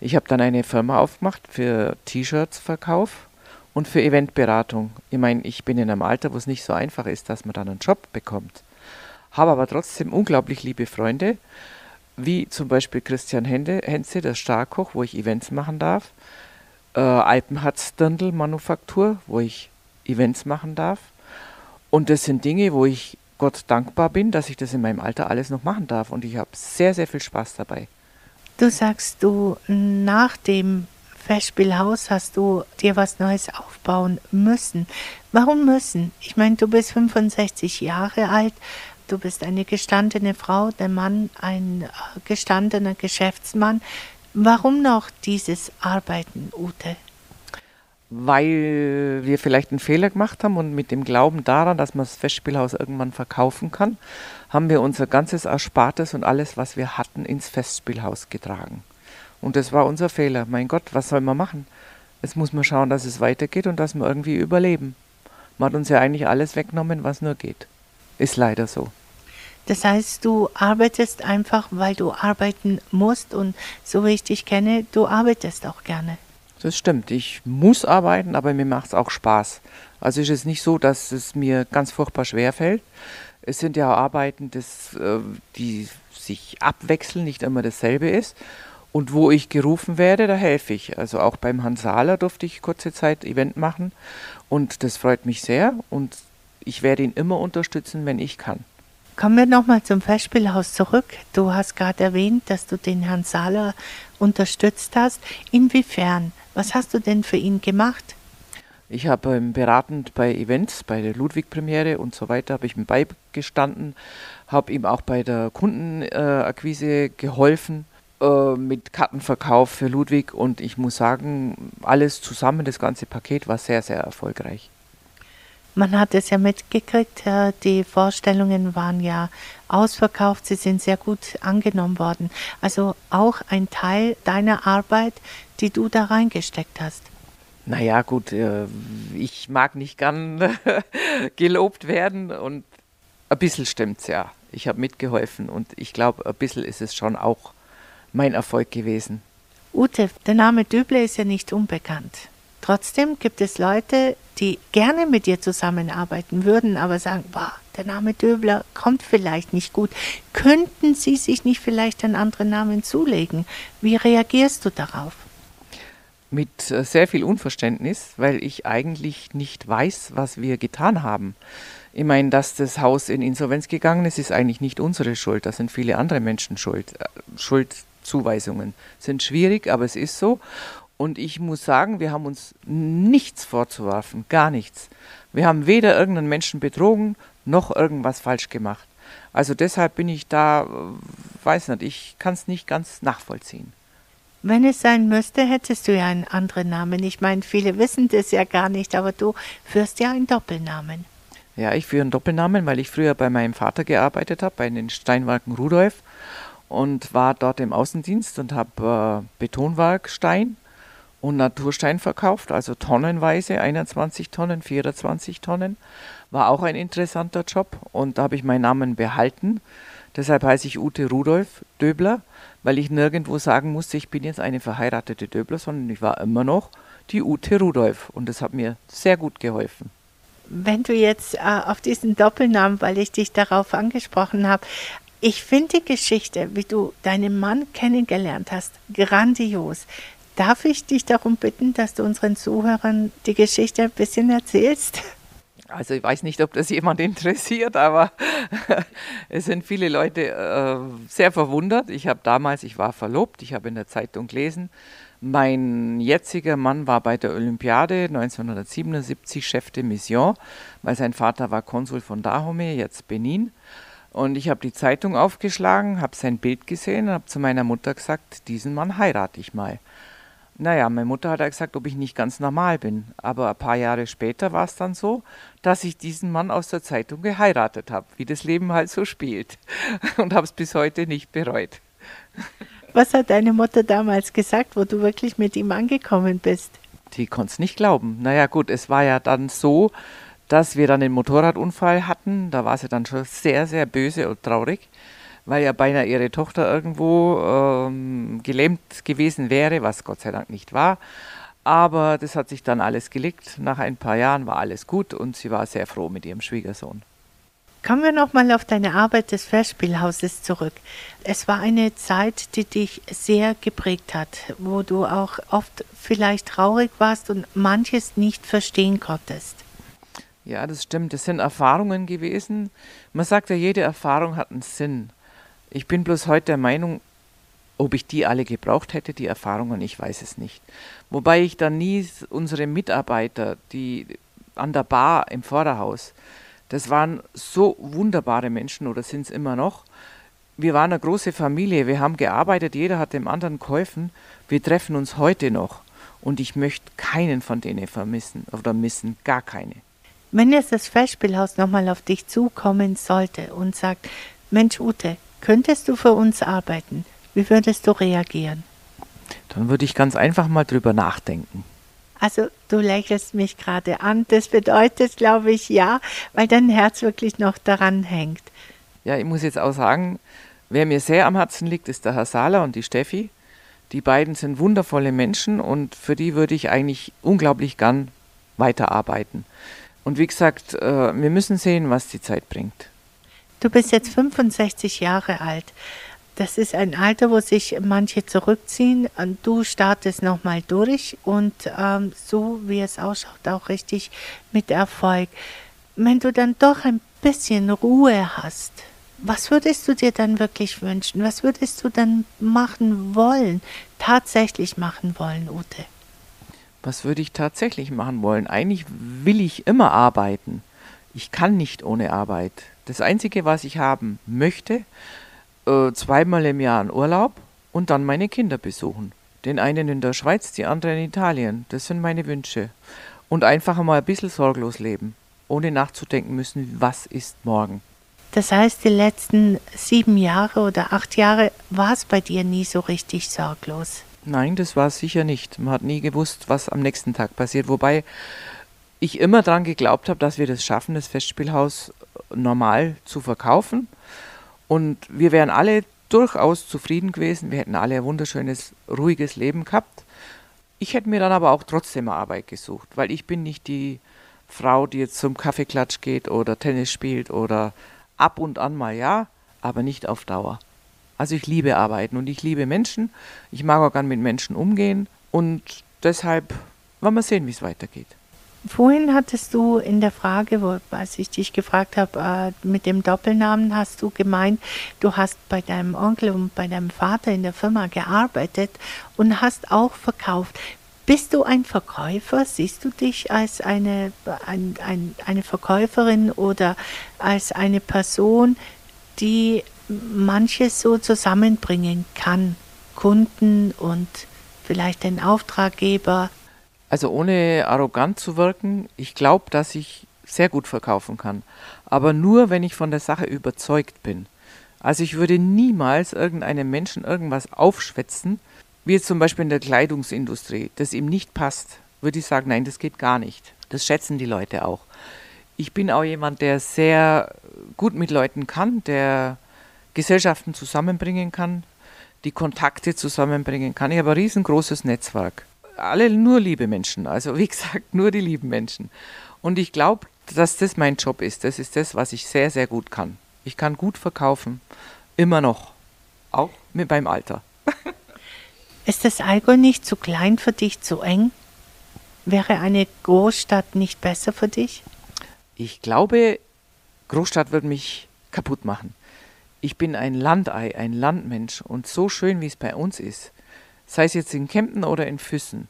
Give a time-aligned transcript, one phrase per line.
[0.00, 3.28] Ich habe dann eine Firma aufgemacht für T-Shirts-Verkauf
[3.72, 4.90] und für Eventberatung.
[5.10, 7.52] Ich meine, ich bin in einem Alter, wo es nicht so einfach ist, dass man
[7.52, 8.62] dann einen Job bekommt.
[9.32, 11.38] Habe aber trotzdem unglaublich liebe Freunde,
[12.16, 16.12] wie zum Beispiel Christian Hende, Henze, der Starkoch, wo ich Events machen darf
[16.94, 19.70] äh, Alpenharz-Dirndl Manufaktur, wo ich
[20.04, 20.98] Events machen darf.
[21.90, 25.30] Und das sind Dinge, wo ich Gott dankbar bin, dass ich das in meinem Alter
[25.30, 26.10] alles noch machen darf.
[26.10, 27.88] Und ich habe sehr, sehr viel Spaß dabei.
[28.58, 30.86] Du sagst, du nach dem
[31.16, 34.86] Festspielhaus hast du dir was Neues aufbauen müssen.
[35.30, 36.12] Warum müssen?
[36.20, 38.54] Ich meine, du bist 65 Jahre alt,
[39.12, 43.82] du bist eine gestandene Frau, der Mann ein äh, gestandener Geschäftsmann.
[44.32, 46.96] Warum noch dieses Arbeiten, Ute?
[48.08, 52.16] Weil wir vielleicht einen Fehler gemacht haben und mit dem Glauben daran, dass man das
[52.16, 53.98] Festspielhaus irgendwann verkaufen kann,
[54.48, 58.82] haben wir unser ganzes Erspartes und alles, was wir hatten, ins Festspielhaus getragen.
[59.42, 60.46] Und das war unser Fehler.
[60.48, 61.66] Mein Gott, was soll man machen?
[62.22, 64.94] Jetzt muss man schauen, dass es weitergeht und dass wir irgendwie überleben.
[65.58, 67.66] Man hat uns ja eigentlich alles weggenommen, was nur geht.
[68.18, 68.90] Ist leider so.
[69.66, 73.54] Das heißt, du arbeitest einfach, weil du arbeiten musst und
[73.84, 76.18] so wie ich dich kenne, du arbeitest auch gerne.
[76.62, 77.10] Das stimmt.
[77.10, 79.60] Ich muss arbeiten, aber mir macht es auch Spaß.
[80.00, 82.82] Also ist es nicht so, dass es mir ganz furchtbar schwer fällt.
[83.42, 85.18] Es sind ja Arbeiten, das, äh,
[85.56, 88.36] die sich abwechseln, nicht immer dasselbe ist.
[88.92, 90.98] Und wo ich gerufen werde, da helfe ich.
[90.98, 93.92] Also auch beim Hansala durfte ich kurze Zeit Event machen.
[94.48, 95.74] Und das freut mich sehr.
[95.88, 96.18] Und
[96.64, 98.64] ich werde ihn immer unterstützen, wenn ich kann.
[99.16, 101.04] Kommen wir nochmal zum Festspielhaus zurück.
[101.32, 103.74] Du hast gerade erwähnt, dass du den Herrn Sahler
[104.18, 105.20] unterstützt hast.
[105.50, 106.32] Inwiefern?
[106.54, 108.14] Was hast du denn für ihn gemacht?
[108.88, 112.84] Ich habe ähm, beratend bei Events, bei der Ludwig-Premiere und so weiter, habe ich ihm
[112.84, 113.94] beigestanden,
[114.48, 117.86] habe ihm auch bei der Kundenakquise äh, geholfen
[118.20, 123.56] äh, mit Kartenverkauf für Ludwig und ich muss sagen, alles zusammen, das ganze Paket war
[123.56, 124.68] sehr, sehr erfolgreich.
[125.74, 127.22] Man hat es ja mitgekriegt,
[127.64, 129.30] die Vorstellungen waren ja
[129.68, 132.30] ausverkauft, sie sind sehr gut angenommen worden.
[132.60, 135.14] Also auch ein Teil deiner Arbeit,
[135.60, 137.02] die du da reingesteckt hast.
[137.64, 138.66] Naja, gut, äh,
[139.14, 140.58] ich mag nicht gern
[141.36, 142.64] gelobt werden und
[143.28, 144.30] ein bisschen stimmt's ja.
[144.50, 147.54] Ich habe mitgeholfen und ich glaube, ein bisschen ist es schon auch
[148.12, 149.22] mein Erfolg gewesen.
[149.72, 152.28] Ute, der Name Düble ist ja nicht unbekannt.
[152.62, 158.14] Trotzdem gibt es Leute, die gerne mit dir zusammenarbeiten würden, aber sagen, boah, der Name
[158.14, 159.90] Döbler kommt vielleicht nicht gut.
[160.32, 163.46] Könnten Sie sich nicht vielleicht einen anderen Namen zulegen?
[163.80, 165.14] Wie reagierst du darauf?
[166.30, 171.34] Mit äh, sehr viel Unverständnis, weil ich eigentlich nicht weiß, was wir getan haben.
[171.92, 175.44] Ich meine, dass das Haus in Insolvenz gegangen ist, ist eigentlich nicht unsere Schuld.
[175.44, 176.94] Da sind viele andere Menschen schuld.
[176.98, 180.40] Äh, Schuldzuweisungen sind schwierig, aber es ist so.
[181.02, 184.88] Und ich muss sagen, wir haben uns nichts vorzuwerfen, gar nichts.
[185.32, 188.86] Wir haben weder irgendeinen Menschen betrogen, noch irgendwas falsch gemacht.
[189.32, 193.72] Also deshalb bin ich da, äh, weiß nicht, ich kann es nicht ganz nachvollziehen.
[194.44, 197.02] Wenn es sein müsste, hättest du ja einen anderen Namen.
[197.02, 201.04] Ich meine, viele wissen das ja gar nicht, aber du führst ja einen Doppelnamen.
[201.56, 204.88] Ja, ich führe einen Doppelnamen, weil ich früher bei meinem Vater gearbeitet habe, bei den
[204.88, 206.00] Steinwerken Rudolf
[206.68, 210.58] und war dort im Außendienst und habe äh, Betonwerkstein
[211.22, 215.76] und Naturstein verkauft, also tonnenweise, 21 Tonnen, 24 Tonnen.
[216.30, 219.60] War auch ein interessanter Job und da habe ich meinen Namen behalten.
[220.16, 222.20] Deshalb heiße ich Ute Rudolf Döbler,
[222.64, 226.44] weil ich nirgendwo sagen musste, ich bin jetzt eine verheiratete Döbler, sondern ich war immer
[226.44, 226.70] noch
[227.10, 229.90] die Ute Rudolf und das hat mir sehr gut geholfen.
[230.46, 234.66] Wenn du jetzt äh, auf diesen Doppelnamen, weil ich dich darauf angesprochen habe,
[235.20, 239.86] ich finde die Geschichte, wie du deinen Mann kennengelernt hast, grandios.
[240.36, 245.02] Darf ich dich darum bitten, dass du unseren Zuhörern die Geschichte ein bisschen erzählst?
[245.68, 248.12] Also ich weiß nicht, ob das jemand interessiert, aber
[249.28, 251.88] es sind viele Leute äh, sehr verwundert.
[251.90, 254.70] Ich habe damals, ich war verlobt, ich habe in der Zeitung gelesen,
[255.24, 260.34] mein jetziger Mann war bei der Olympiade 1977 Chef de Mission,
[260.82, 263.52] weil sein Vater war Konsul von Dahomey, jetzt Benin.
[264.10, 267.94] Und ich habe die Zeitung aufgeschlagen, habe sein Bild gesehen und habe zu meiner Mutter
[267.94, 269.78] gesagt, diesen Mann heirate ich mal.
[270.62, 273.06] Naja, meine Mutter hat gesagt, ob ich nicht ganz normal bin.
[273.16, 275.24] Aber ein paar Jahre später war es dann so,
[275.60, 279.58] dass ich diesen Mann aus der Zeitung geheiratet habe, wie das Leben halt so spielt.
[280.18, 281.80] Und habe es bis heute nicht bereut.
[282.92, 286.70] Was hat deine Mutter damals gesagt, wo du wirklich mit ihm angekommen bist?
[287.14, 288.18] Die konnte es nicht glauben.
[288.22, 289.90] Naja gut, es war ja dann so,
[290.46, 292.52] dass wir dann den Motorradunfall hatten.
[292.52, 294.88] Da war sie dann schon sehr, sehr böse und traurig
[295.44, 300.72] weil ja beinahe ihre Tochter irgendwo ähm, gelähmt gewesen wäre, was Gott sei Dank nicht
[300.72, 300.98] war.
[301.64, 303.58] Aber das hat sich dann alles gelegt.
[303.58, 307.02] Nach ein paar Jahren war alles gut und sie war sehr froh mit ihrem Schwiegersohn.
[307.84, 310.74] Kommen wir nochmal auf deine Arbeit des Festspielhauses zurück.
[311.24, 316.92] Es war eine Zeit, die dich sehr geprägt hat, wo du auch oft vielleicht traurig
[316.98, 319.56] warst und manches nicht verstehen konntest.
[320.44, 321.12] Ja, das stimmt.
[321.12, 322.70] Das sind Erfahrungen gewesen.
[323.12, 325.10] Man sagt ja, jede Erfahrung hat einen Sinn.
[325.74, 327.00] Ich bin bloß heute der Meinung,
[327.78, 330.62] ob ich die alle gebraucht hätte, die Erfahrungen, ich weiß es nicht.
[331.08, 334.06] Wobei ich dann nie unsere Mitarbeiter, die
[334.54, 336.12] an der Bar im Vorderhaus,
[336.68, 339.84] das waren so wunderbare Menschen oder sind es immer noch.
[340.58, 344.10] Wir waren eine große Familie, wir haben gearbeitet, jeder hat dem anderen geholfen.
[344.48, 345.80] Wir treffen uns heute noch
[346.20, 349.76] und ich möchte keinen von denen vermissen oder missen, gar keine.
[350.32, 354.08] Wenn jetzt das Festspielhaus nochmal auf dich zukommen sollte und sagt,
[354.50, 357.04] Mensch Ute, Könntest du für uns arbeiten?
[357.34, 358.62] Wie würdest du reagieren?
[359.48, 361.64] Dann würde ich ganz einfach mal drüber nachdenken.
[362.20, 364.24] Also du lächelst mich gerade an.
[364.28, 366.00] Das bedeutet, glaube ich, ja,
[366.32, 368.42] weil dein Herz wirklich noch daran hängt.
[369.04, 370.20] Ja, ich muss jetzt auch sagen,
[370.70, 373.28] wer mir sehr am Herzen liegt, ist der Herr Sala und die Steffi.
[373.90, 378.08] Die beiden sind wundervolle Menschen und für die würde ich eigentlich unglaublich gern
[378.58, 379.44] weiterarbeiten.
[380.04, 382.91] Und wie gesagt, äh, wir müssen sehen, was die Zeit bringt.
[383.62, 385.66] Du bist jetzt 65 Jahre alt.
[386.34, 389.08] Das ist ein Alter, wo sich manche zurückziehen.
[389.44, 394.10] Du startest nochmal durch und ähm, so wie es ausschaut, auch richtig
[394.50, 395.28] mit Erfolg.
[395.94, 398.72] Wenn du dann doch ein bisschen Ruhe hast,
[399.18, 401.22] was würdest du dir dann wirklich wünschen?
[401.22, 403.60] Was würdest du dann machen wollen,
[404.00, 405.84] tatsächlich machen wollen, Ute?
[406.82, 408.48] Was würde ich tatsächlich machen wollen?
[408.48, 410.64] Eigentlich will ich immer arbeiten.
[411.14, 412.52] Ich kann nicht ohne Arbeit.
[412.86, 414.84] Das Einzige, was ich haben möchte,
[415.66, 417.32] äh, zweimal im Jahr einen Urlaub
[417.72, 419.12] und dann meine Kinder besuchen.
[419.44, 421.66] Den einen in der Schweiz, die anderen in Italien.
[421.68, 422.70] Das sind meine Wünsche.
[423.28, 425.14] Und einfach mal ein bisschen sorglos leben,
[425.48, 427.82] ohne nachzudenken müssen, was ist morgen.
[428.32, 432.80] Das heißt, die letzten sieben Jahre oder acht Jahre war es bei dir nie so
[432.80, 434.02] richtig sorglos.
[434.24, 435.58] Nein, das war es sicher nicht.
[435.58, 437.68] Man hat nie gewusst, was am nächsten Tag passiert.
[437.68, 438.04] Wobei
[439.02, 441.92] ich immer daran geglaubt habe, dass wir das schaffen, das Festspielhaus
[442.32, 443.88] normal zu verkaufen.
[444.68, 447.50] Und wir wären alle durchaus zufrieden gewesen.
[447.50, 450.04] Wir hätten alle ein wunderschönes, ruhiges Leben gehabt.
[450.78, 453.98] Ich hätte mir dann aber auch trotzdem Arbeit gesucht, weil ich bin nicht die
[454.46, 457.72] Frau, die jetzt zum Kaffeeklatsch geht oder Tennis spielt oder
[458.18, 459.26] ab und an mal ja,
[459.62, 460.60] aber nicht auf Dauer.
[461.18, 463.10] Also ich liebe Arbeiten und ich liebe Menschen.
[463.50, 466.54] Ich mag auch gern mit Menschen umgehen und deshalb
[467.00, 468.06] wollen wir sehen, wie es weitergeht.
[468.66, 473.02] Vorhin hattest du in der Frage, wo, als ich dich gefragt habe, äh, mit dem
[473.02, 474.62] Doppelnamen, hast du gemeint,
[475.00, 478.70] du hast bei deinem Onkel und bei deinem Vater in der Firma gearbeitet
[479.16, 480.58] und hast auch verkauft.
[481.06, 482.44] Bist du ein Verkäufer?
[482.44, 484.12] Siehst du dich als eine,
[484.46, 486.76] ein, ein, eine Verkäuferin oder
[487.18, 488.56] als eine Person,
[489.18, 492.54] die manches so zusammenbringen kann?
[492.94, 494.06] Kunden und
[494.62, 496.30] vielleicht den Auftraggeber?
[496.92, 501.42] Also ohne arrogant zu wirken, ich glaube, dass ich sehr gut verkaufen kann.
[501.86, 504.26] Aber nur, wenn ich von der Sache überzeugt bin.
[504.78, 508.40] Also ich würde niemals irgendeinem Menschen irgendwas aufschwätzen,
[508.84, 512.66] wie jetzt zum Beispiel in der Kleidungsindustrie, das ihm nicht passt, würde ich sagen, nein,
[512.66, 513.54] das geht gar nicht.
[513.70, 514.80] Das schätzen die Leute auch.
[515.56, 517.34] Ich bin auch jemand, der sehr
[517.78, 519.38] gut mit Leuten kann, der
[519.94, 521.64] Gesellschaften zusammenbringen kann,
[522.24, 523.92] die Kontakte zusammenbringen kann.
[523.92, 527.06] Ich habe ein riesengroßes Netzwerk alle nur liebe Menschen.
[527.06, 528.90] Also wie gesagt, nur die lieben Menschen.
[529.40, 531.44] Und ich glaube, dass das mein Job ist.
[531.44, 533.18] Das ist das, was ich sehr, sehr gut kann.
[533.44, 534.60] Ich kann gut verkaufen.
[535.16, 535.72] Immer noch.
[536.30, 537.42] Auch mit meinem Alter.
[538.86, 541.32] ist das Allgäu nicht zu klein für dich, zu eng?
[542.24, 544.82] Wäre eine Großstadt nicht besser für dich?
[545.56, 546.38] Ich glaube,
[547.08, 548.94] Großstadt würde mich kaputt machen.
[549.60, 553.32] Ich bin ein Landei, ein Landmensch und so schön, wie es bei uns ist,
[553.92, 555.68] sei es jetzt in Kempten oder in Füssen,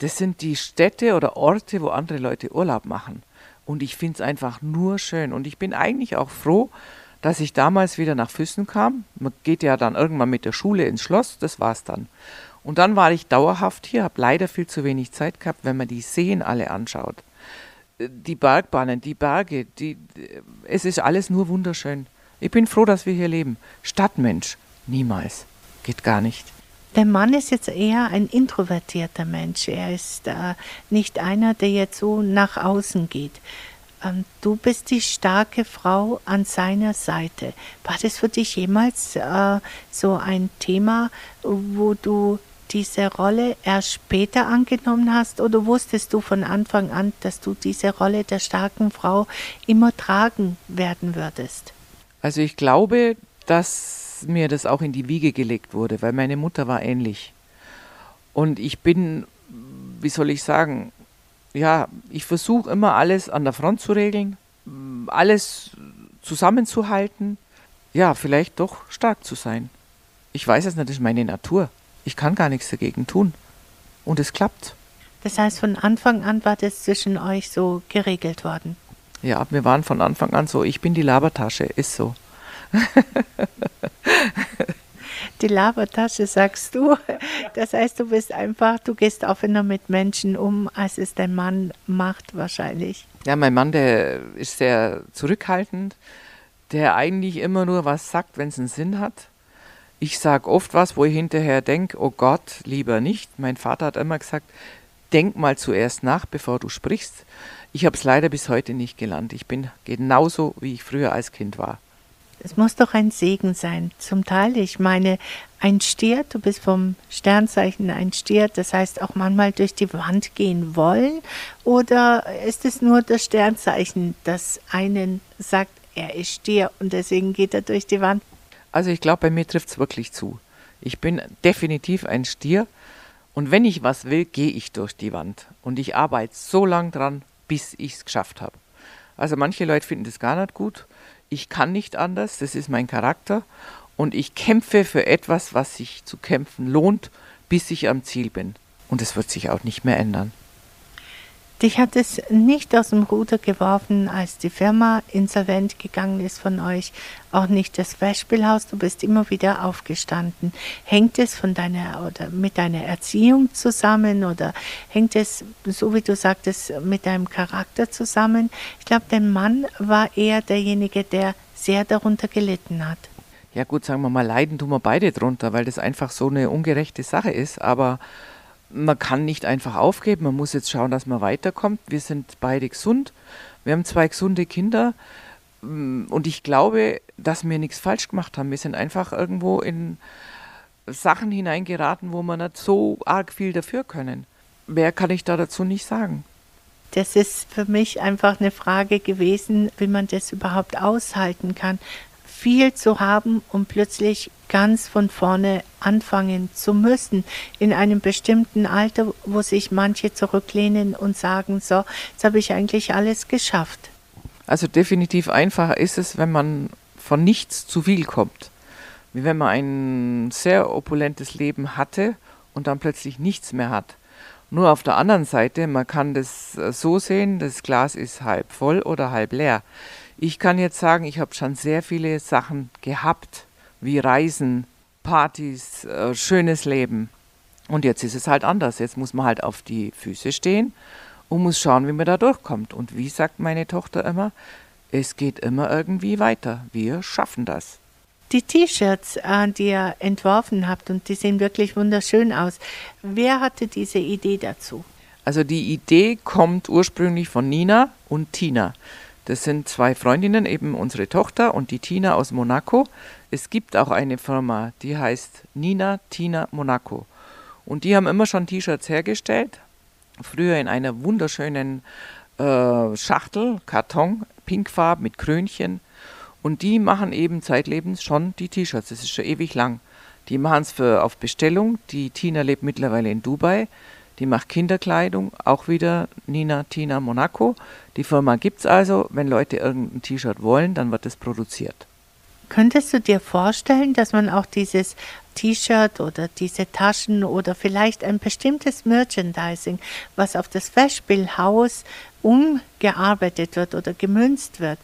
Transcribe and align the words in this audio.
das 0.00 0.18
sind 0.18 0.40
die 0.40 0.56
Städte 0.56 1.14
oder 1.14 1.36
Orte, 1.36 1.80
wo 1.80 1.88
andere 1.88 2.18
Leute 2.18 2.52
Urlaub 2.52 2.84
machen. 2.84 3.22
Und 3.64 3.82
ich 3.82 3.96
finde 3.96 4.14
es 4.16 4.20
einfach 4.20 4.62
nur 4.62 4.98
schön. 4.98 5.32
Und 5.32 5.46
ich 5.46 5.56
bin 5.56 5.72
eigentlich 5.72 6.16
auch 6.16 6.28
froh, 6.28 6.70
dass 7.22 7.40
ich 7.40 7.52
damals 7.52 7.98
wieder 7.98 8.14
nach 8.14 8.30
Füssen 8.30 8.66
kam. 8.66 9.04
Man 9.14 9.32
geht 9.42 9.62
ja 9.62 9.76
dann 9.76 9.94
irgendwann 9.94 10.28
mit 10.28 10.44
der 10.44 10.52
Schule 10.52 10.84
ins 10.84 11.02
Schloss, 11.02 11.38
das 11.38 11.60
war's 11.60 11.84
dann. 11.84 12.08
Und 12.62 12.78
dann 12.78 12.96
war 12.96 13.12
ich 13.12 13.26
dauerhaft 13.28 13.86
hier, 13.86 14.02
habe 14.02 14.20
leider 14.20 14.48
viel 14.48 14.66
zu 14.66 14.82
wenig 14.82 15.12
Zeit 15.12 15.38
gehabt, 15.38 15.60
wenn 15.62 15.76
man 15.76 15.88
die 15.88 16.02
Seen 16.02 16.42
alle 16.42 16.70
anschaut. 16.70 17.22
Die 17.98 18.34
Bergbahnen, 18.34 19.00
die 19.00 19.14
Berge, 19.14 19.66
die, 19.78 19.96
es 20.64 20.84
ist 20.84 20.98
alles 20.98 21.30
nur 21.30 21.48
wunderschön. 21.48 22.06
Ich 22.40 22.50
bin 22.50 22.66
froh, 22.66 22.84
dass 22.84 23.06
wir 23.06 23.14
hier 23.14 23.28
leben. 23.28 23.56
Stadtmensch, 23.82 24.58
niemals. 24.86 25.46
Geht 25.84 26.02
gar 26.02 26.20
nicht. 26.20 26.55
Der 26.96 27.04
Mann 27.04 27.34
ist 27.34 27.50
jetzt 27.50 27.68
eher 27.68 28.06
ein 28.06 28.26
introvertierter 28.26 29.26
Mensch. 29.26 29.68
Er 29.68 29.94
ist 29.94 30.26
äh, 30.26 30.54
nicht 30.88 31.18
einer, 31.18 31.52
der 31.52 31.70
jetzt 31.70 31.98
so 31.98 32.22
nach 32.22 32.56
außen 32.56 33.10
geht. 33.10 33.32
Ähm, 34.02 34.24
du 34.40 34.56
bist 34.56 34.90
die 34.90 35.02
starke 35.02 35.66
Frau 35.66 36.22
an 36.24 36.46
seiner 36.46 36.94
Seite. 36.94 37.52
War 37.84 37.96
das 38.00 38.16
für 38.16 38.30
dich 38.30 38.56
jemals 38.56 39.14
äh, 39.14 39.60
so 39.90 40.16
ein 40.16 40.48
Thema, 40.58 41.10
wo 41.42 41.92
du 41.92 42.38
diese 42.70 43.12
Rolle 43.12 43.56
erst 43.62 43.92
später 43.92 44.46
angenommen 44.46 45.12
hast 45.12 45.42
oder 45.42 45.66
wusstest 45.66 46.14
du 46.14 46.22
von 46.22 46.44
Anfang 46.44 46.90
an, 46.90 47.12
dass 47.20 47.40
du 47.40 47.54
diese 47.54 47.94
Rolle 47.94 48.24
der 48.24 48.38
starken 48.38 48.90
Frau 48.90 49.26
immer 49.66 49.94
tragen 49.94 50.56
werden 50.66 51.14
würdest? 51.14 51.74
Also 52.22 52.40
ich 52.40 52.56
glaube, 52.56 53.16
dass 53.44 54.05
mir 54.22 54.48
das 54.48 54.66
auch 54.66 54.82
in 54.82 54.92
die 54.92 55.08
Wiege 55.08 55.32
gelegt 55.32 55.74
wurde, 55.74 56.02
weil 56.02 56.12
meine 56.12 56.36
Mutter 56.36 56.66
war 56.66 56.82
ähnlich. 56.82 57.32
Und 58.32 58.58
ich 58.58 58.80
bin, 58.80 59.26
wie 60.00 60.08
soll 60.08 60.30
ich 60.30 60.42
sagen, 60.42 60.92
ja, 61.54 61.88
ich 62.10 62.24
versuche 62.24 62.70
immer 62.70 62.94
alles 62.94 63.28
an 63.28 63.44
der 63.44 63.52
Front 63.52 63.80
zu 63.80 63.92
regeln, 63.92 64.36
alles 65.06 65.70
zusammenzuhalten, 66.22 67.38
ja, 67.94 68.14
vielleicht 68.14 68.60
doch 68.60 68.78
stark 68.90 69.24
zu 69.24 69.34
sein. 69.34 69.70
Ich 70.32 70.46
weiß 70.46 70.66
es 70.66 70.76
nicht, 70.76 70.88
das 70.88 70.96
ist 70.96 71.02
meine 71.02 71.24
Natur. 71.24 71.70
Ich 72.04 72.14
kann 72.14 72.34
gar 72.34 72.50
nichts 72.50 72.68
dagegen 72.68 73.06
tun. 73.06 73.32
Und 74.04 74.20
es 74.20 74.32
klappt. 74.34 74.74
Das 75.22 75.38
heißt, 75.38 75.58
von 75.58 75.76
Anfang 75.76 76.22
an 76.22 76.44
war 76.44 76.56
das 76.56 76.82
zwischen 76.82 77.16
euch 77.16 77.50
so 77.50 77.82
geregelt 77.88 78.44
worden? 78.44 78.76
Ja, 79.22 79.46
wir 79.50 79.64
waren 79.64 79.82
von 79.82 80.00
Anfang 80.00 80.34
an 80.34 80.46
so, 80.46 80.62
ich 80.62 80.80
bin 80.80 80.92
die 80.92 81.02
Labertasche, 81.02 81.64
ist 81.64 81.96
so. 81.96 82.14
Die 85.42 85.48
Labertasche 85.48 86.26
sagst 86.26 86.74
du. 86.74 86.96
Das 87.54 87.74
heißt, 87.74 88.00
du 88.00 88.08
bist 88.08 88.32
einfach, 88.32 88.78
du 88.78 88.94
gehst 88.94 89.22
offener 89.24 89.62
mit 89.62 89.90
Menschen 89.90 90.36
um, 90.36 90.70
als 90.74 90.96
es 90.98 91.14
dein 91.14 91.34
Mann 91.34 91.72
macht 91.86 92.34
wahrscheinlich. 92.34 93.06
Ja, 93.26 93.36
mein 93.36 93.52
Mann, 93.52 93.72
der 93.72 94.20
ist 94.36 94.58
sehr 94.58 95.02
zurückhaltend, 95.12 95.94
der 96.72 96.94
eigentlich 96.94 97.36
immer 97.38 97.66
nur 97.66 97.84
was 97.84 98.10
sagt, 98.10 98.38
wenn 98.38 98.48
es 98.48 98.58
einen 98.58 98.68
Sinn 98.68 98.98
hat. 98.98 99.28
Ich 99.98 100.18
sage 100.18 100.48
oft 100.48 100.74
was, 100.74 100.96
wo 100.96 101.04
ich 101.04 101.14
hinterher 101.14 101.60
denke, 101.60 102.00
oh 102.00 102.10
Gott, 102.10 102.60
lieber 102.64 103.00
nicht. 103.00 103.38
Mein 103.38 103.56
Vater 103.56 103.86
hat 103.86 103.96
immer 103.96 104.18
gesagt, 104.18 104.50
denk 105.12 105.36
mal 105.36 105.56
zuerst 105.58 106.02
nach, 106.02 106.26
bevor 106.26 106.58
du 106.58 106.68
sprichst. 106.68 107.24
Ich 107.72 107.84
habe 107.84 107.96
es 107.96 108.04
leider 108.04 108.28
bis 108.28 108.48
heute 108.48 108.74
nicht 108.74 108.96
gelernt. 108.98 109.32
Ich 109.32 109.46
bin 109.46 109.70
genauso, 109.84 110.54
wie 110.60 110.74
ich 110.74 110.82
früher 110.82 111.12
als 111.12 111.32
Kind 111.32 111.58
war. 111.58 111.78
Es 112.46 112.56
muss 112.56 112.76
doch 112.76 112.94
ein 112.94 113.10
Segen 113.10 113.54
sein, 113.54 113.90
zum 113.98 114.24
Teil. 114.24 114.56
Ich 114.56 114.78
meine, 114.78 115.18
ein 115.58 115.80
Stier, 115.80 116.24
du 116.28 116.38
bist 116.38 116.60
vom 116.60 116.94
Sternzeichen 117.10 117.90
ein 117.90 118.12
Stier, 118.12 118.46
das 118.46 118.72
heißt 118.72 119.02
auch 119.02 119.16
manchmal 119.16 119.50
durch 119.50 119.74
die 119.74 119.92
Wand 119.92 120.36
gehen 120.36 120.76
wollen? 120.76 121.22
Oder 121.64 122.24
ist 122.46 122.64
es 122.64 122.80
nur 122.82 123.02
das 123.02 123.24
Sternzeichen, 123.24 124.14
das 124.22 124.60
einen 124.70 125.20
sagt, 125.40 125.72
er 125.96 126.14
ist 126.14 126.34
Stier 126.34 126.70
und 126.78 126.92
deswegen 126.92 127.32
geht 127.32 127.52
er 127.52 127.62
durch 127.62 127.84
die 127.84 128.00
Wand? 128.00 128.22
Also 128.70 128.90
ich 128.90 129.00
glaube, 129.00 129.22
bei 129.22 129.30
mir 129.30 129.44
trifft 129.44 129.70
es 129.70 129.78
wirklich 129.80 130.12
zu. 130.12 130.38
Ich 130.80 131.00
bin 131.00 131.20
definitiv 131.42 132.06
ein 132.06 132.24
Stier 132.24 132.68
und 133.34 133.50
wenn 133.50 133.64
ich 133.64 133.82
was 133.82 134.04
will, 134.04 134.24
gehe 134.24 134.52
ich 134.52 134.70
durch 134.70 134.94
die 134.94 135.12
Wand. 135.12 135.46
Und 135.62 135.80
ich 135.80 135.96
arbeite 135.96 136.36
so 136.36 136.64
lange 136.64 136.92
dran, 136.92 137.22
bis 137.48 137.74
ich 137.76 137.94
es 137.94 138.04
geschafft 138.04 138.40
habe. 138.40 138.56
Also 139.16 139.36
manche 139.36 139.64
Leute 139.64 139.86
finden 139.86 140.04
das 140.04 140.18
gar 140.18 140.36
nicht 140.36 140.54
gut 140.54 140.86
ich 141.28 141.48
kann 141.48 141.72
nicht 141.72 141.96
anders, 141.96 142.38
das 142.38 142.54
ist 142.54 142.68
mein 142.68 142.86
Charakter 142.86 143.42
und 143.96 144.14
ich 144.14 144.34
kämpfe 144.34 144.84
für 144.84 145.06
etwas, 145.06 145.54
was 145.54 145.76
sich 145.76 146.04
zu 146.04 146.16
kämpfen 146.16 146.68
lohnt, 146.68 147.10
bis 147.48 147.70
ich 147.70 147.88
am 147.88 148.04
Ziel 148.04 148.30
bin. 148.30 148.54
Und 148.88 149.02
es 149.02 149.16
wird 149.16 149.30
sich 149.30 149.50
auch 149.50 149.64
nicht 149.64 149.84
mehr 149.84 149.98
ändern. 149.98 150.32
Dich 151.62 151.78
hat 151.78 151.96
es 151.96 152.20
nicht 152.28 152.76
aus 152.76 152.90
dem 152.90 153.04
Ruder 153.04 153.38
geworfen, 153.38 154.10
als 154.10 154.36
die 154.36 154.50
Firma 154.50 155.02
insolvent 155.08 155.78
gegangen 155.78 156.20
ist 156.20 156.38
von 156.38 156.60
euch, 156.60 156.92
auch 157.32 157.46
nicht 157.46 157.78
das 157.78 157.94
Festspielhaus, 157.94 158.66
du 158.66 158.76
bist 158.76 159.02
immer 159.02 159.30
wieder 159.30 159.64
aufgestanden. 159.64 160.52
Hängt 160.84 161.18
es 161.18 161.34
von 161.34 161.54
deiner 161.54 162.06
oder 162.06 162.28
mit 162.28 162.58
deiner 162.58 162.84
Erziehung 162.84 163.54
zusammen 163.54 164.24
oder 164.24 164.52
hängt 164.90 165.16
es, 165.16 165.44
so 165.64 165.94
wie 165.94 166.02
du 166.02 166.14
sagtest, 166.14 166.74
mit 166.82 167.06
deinem 167.06 167.30
Charakter 167.30 167.90
zusammen? 167.90 168.50
Ich 168.78 168.84
glaube, 168.84 169.06
dein 169.08 169.32
Mann 169.32 169.66
war 169.78 170.14
eher 170.14 170.42
derjenige, 170.42 171.04
der 171.04 171.34
sehr 171.54 171.86
darunter 171.86 172.28
gelitten 172.28 172.86
hat. 172.86 172.98
Ja 173.54 173.64
gut, 173.64 173.86
sagen 173.86 174.02
wir 174.02 174.10
mal, 174.10 174.26
leiden 174.26 174.58
tun 174.58 174.68
wir 174.68 174.80
beide 174.80 175.10
drunter, 175.10 175.54
weil 175.54 175.64
das 175.64 175.78
einfach 175.78 176.10
so 176.10 176.28
eine 176.28 176.50
ungerechte 176.50 177.02
Sache 177.02 177.30
ist, 177.30 177.62
aber 177.62 177.98
man 178.70 178.98
kann 178.98 179.24
nicht 179.24 179.44
einfach 179.44 179.76
aufgeben, 179.76 180.24
man 180.24 180.36
muss 180.36 180.52
jetzt 180.52 180.70
schauen, 180.70 180.90
dass 180.90 181.06
man 181.06 181.20
weiterkommt. 181.20 181.80
Wir 181.86 182.00
sind 182.00 182.36
beide 182.40 182.68
gesund, 182.68 183.12
wir 183.64 183.72
haben 183.72 183.84
zwei 183.84 184.08
gesunde 184.08 184.46
Kinder 184.46 184.94
mm, 185.62 186.06
und 186.08 186.26
ich 186.26 186.42
glaube, 186.42 187.00
dass 187.16 187.48
wir 187.48 187.58
nichts 187.58 187.78
falsch 187.78 188.08
gemacht 188.08 188.38
haben. 188.38 188.50
Wir 188.50 188.58
sind 188.58 188.74
einfach 188.74 189.12
irgendwo 189.12 189.60
in 189.60 189.98
Sachen 190.86 191.30
hineingeraten, 191.30 192.12
wo 192.12 192.22
wir 192.22 192.36
nicht 192.36 192.56
so 192.56 192.98
arg 193.04 193.32
viel 193.32 193.52
dafür 193.52 193.84
können. 193.84 194.26
Mehr 194.66 194.92
kann 194.92 195.10
ich 195.10 195.24
da 195.24 195.36
dazu 195.36 195.64
nicht 195.64 195.86
sagen. 195.86 196.24
Das 196.92 197.16
ist 197.16 197.52
für 197.52 197.64
mich 197.64 198.00
einfach 198.00 198.40
eine 198.40 198.50
Frage 198.50 199.00
gewesen, 199.00 199.70
wie 199.78 199.86
man 199.86 200.06
das 200.06 200.32
überhaupt 200.32 200.80
aushalten 200.80 201.54
kann, 201.54 201.78
viel 202.36 202.74
zu 202.74 203.00
haben 203.00 203.42
und 203.50 203.66
plötzlich 203.68 204.30
ganz 204.48 204.86
von 204.86 205.08
vorne 205.08 205.64
anfangen 205.80 206.50
zu 206.54 206.74
müssen, 206.74 207.24
in 207.58 207.72
einem 207.72 208.00
bestimmten 208.00 208.66
Alter, 208.66 209.12
wo 209.24 209.42
sich 209.42 209.72
manche 209.72 210.12
zurücklehnen 210.12 210.94
und 210.94 211.16
sagen, 211.16 211.60
so, 211.60 211.84
jetzt 212.12 212.24
habe 212.24 212.38
ich 212.38 212.52
eigentlich 212.52 212.94
alles 212.94 213.28
geschafft. 213.28 213.90
Also 214.46 214.66
definitiv 214.66 215.28
einfacher 215.28 215.78
ist 215.78 215.98
es, 215.98 216.18
wenn 216.18 216.30
man 216.30 216.70
von 216.96 217.24
nichts 217.24 217.66
zu 217.66 217.82
viel 217.82 218.04
kommt. 218.04 218.50
Wie 219.12 219.24
wenn 219.24 219.38
man 219.38 219.48
ein 219.48 220.30
sehr 220.30 220.70
opulentes 220.72 221.34
Leben 221.34 221.76
hatte 221.76 222.16
und 222.52 222.66
dann 222.66 222.78
plötzlich 222.78 223.18
nichts 223.18 223.52
mehr 223.52 223.70
hat. 223.70 223.96
Nur 224.50 224.70
auf 224.70 224.82
der 224.82 224.96
anderen 224.96 225.24
Seite, 225.24 225.66
man 225.66 225.86
kann 225.86 226.14
das 226.14 226.56
äh, 226.56 226.72
so 226.72 226.98
sehen, 226.98 227.38
das 227.38 227.62
Glas 227.62 227.96
ist 227.96 228.22
halb 228.22 228.52
voll 228.52 228.80
oder 228.82 229.10
halb 229.10 229.32
leer. 229.32 229.62
Ich 230.18 230.38
kann 230.38 230.58
jetzt 230.58 230.78
sagen, 230.78 231.04
ich 231.04 231.18
habe 231.18 231.34
schon 231.34 231.56
sehr 231.56 231.82
viele 231.82 232.18
Sachen 232.20 232.70
gehabt, 232.80 233.46
wie 233.80 233.98
Reisen, 233.98 234.66
Partys, 235.02 235.84
äh, 235.84 236.14
schönes 236.14 236.64
Leben. 236.64 237.10
Und 237.68 237.84
jetzt 237.84 238.02
ist 238.02 238.14
es 238.14 238.26
halt 238.26 238.44
anders. 238.44 238.78
Jetzt 238.78 238.96
muss 238.96 239.12
man 239.12 239.26
halt 239.26 239.42
auf 239.42 239.62
die 239.62 239.92
Füße 239.92 240.32
stehen 240.32 240.72
und 241.28 241.42
muss 241.42 241.60
schauen, 241.60 241.86
wie 241.86 241.92
man 241.92 242.06
da 242.06 242.16
durchkommt. 242.16 242.72
Und 242.72 242.96
wie 242.96 243.08
sagt 243.08 243.40
meine 243.40 243.66
Tochter 243.66 244.04
immer, 244.04 244.32
es 244.90 245.16
geht 245.16 245.38
immer 245.40 245.70
irgendwie 245.70 246.18
weiter. 246.18 246.64
Wir 246.72 247.02
schaffen 247.02 247.44
das. 247.44 247.78
Die 248.32 248.42
T-Shirts, 248.42 249.16
äh, 249.16 249.48
die 249.48 249.68
ihr 249.68 249.96
entworfen 249.98 250.66
habt, 250.66 250.90
und 250.90 251.08
die 251.08 251.14
sehen 251.14 251.40
wirklich 251.40 251.76
wunderschön 251.76 252.32
aus. 252.32 252.58
Wer 253.02 253.40
hatte 253.40 253.66
diese 253.66 253.98
Idee 253.98 254.38
dazu? 254.38 254.84
Also 255.24 255.44
die 255.44 255.72
Idee 255.72 256.18
kommt 256.22 256.68
ursprünglich 256.68 257.28
von 257.28 257.48
Nina 257.48 257.90
und 258.08 258.32
Tina. 258.32 258.74
Das 259.26 259.42
sind 259.42 259.68
zwei 259.68 259.96
Freundinnen, 259.96 260.46
eben 260.46 260.74
unsere 260.74 261.08
Tochter 261.08 261.52
und 261.52 261.72
die 261.72 261.80
Tina 261.80 262.14
aus 262.14 262.30
Monaco. 262.30 262.86
Es 263.32 263.50
gibt 263.50 263.76
auch 263.76 263.90
eine 263.90 264.18
Firma, 264.18 264.72
die 264.82 264.96
heißt 264.96 265.42
Nina 265.54 265.98
Tina 266.10 266.48
Monaco. 266.52 267.06
Und 267.64 267.82
die 267.82 267.96
haben 267.96 268.06
immer 268.06 268.26
schon 268.26 268.46
T-Shirts 268.46 268.88
hergestellt. 268.88 269.58
Früher 270.22 270.58
in 270.58 270.68
einer 270.68 271.02
wunderschönen 271.02 271.82
äh, 272.38 272.96
Schachtel, 272.96 273.58
Karton, 273.66 274.24
pinkfarb 274.46 275.00
mit 275.00 275.18
Krönchen. 275.18 275.80
Und 276.42 276.62
die 276.62 276.78
machen 276.78 277.12
eben 277.12 277.42
zeitlebens 277.42 278.04
schon 278.04 278.32
die 278.38 278.48
T-Shirts. 278.48 278.90
Das 278.90 279.00
ist 279.00 279.10
schon 279.10 279.24
ewig 279.24 279.54
lang. 279.54 279.80
Die 280.28 280.38
machen 280.38 280.62
es 280.62 280.80
auf 280.80 281.16
Bestellung. 281.16 281.80
Die 281.90 282.10
Tina 282.10 282.42
lebt 282.42 282.62
mittlerweile 282.62 283.10
in 283.10 283.22
Dubai. 283.22 283.66
Die 284.18 284.26
macht 284.26 284.48
Kinderkleidung, 284.48 285.32
auch 285.44 285.68
wieder 285.68 286.08
Nina 286.26 286.64
Tina 286.64 287.00
Monaco. 287.00 287.54
Die 287.96 288.04
Firma 288.04 288.36
gibt 288.36 288.60
es 288.60 288.66
also. 288.66 289.06
Wenn 289.10 289.28
Leute 289.28 289.56
irgendein 289.56 290.02
T-Shirt 290.02 290.42
wollen, 290.42 290.74
dann 290.74 290.90
wird 290.90 291.06
es 291.06 291.16
produziert. 291.16 291.86
Könntest 292.48 292.92
du 292.92 293.00
dir 293.00 293.20
vorstellen, 293.20 293.92
dass 293.92 294.12
man 294.12 294.28
auch 294.30 294.46
dieses 294.46 294.96
T-Shirt 295.34 296.00
oder 296.00 296.28
diese 296.28 296.70
Taschen 296.70 297.24
oder 297.24 297.54
vielleicht 297.54 298.04
ein 298.04 298.18
bestimmtes 298.18 298.84
Merchandising, 298.84 299.80
was 300.14 300.36
auf 300.36 300.48
das 300.48 300.68
Festspielhaus 300.68 301.84
umgearbeitet 302.22 303.56
wird 303.56 303.74
oder 303.74 303.92
gemünzt 303.92 304.60
wird, 304.60 304.78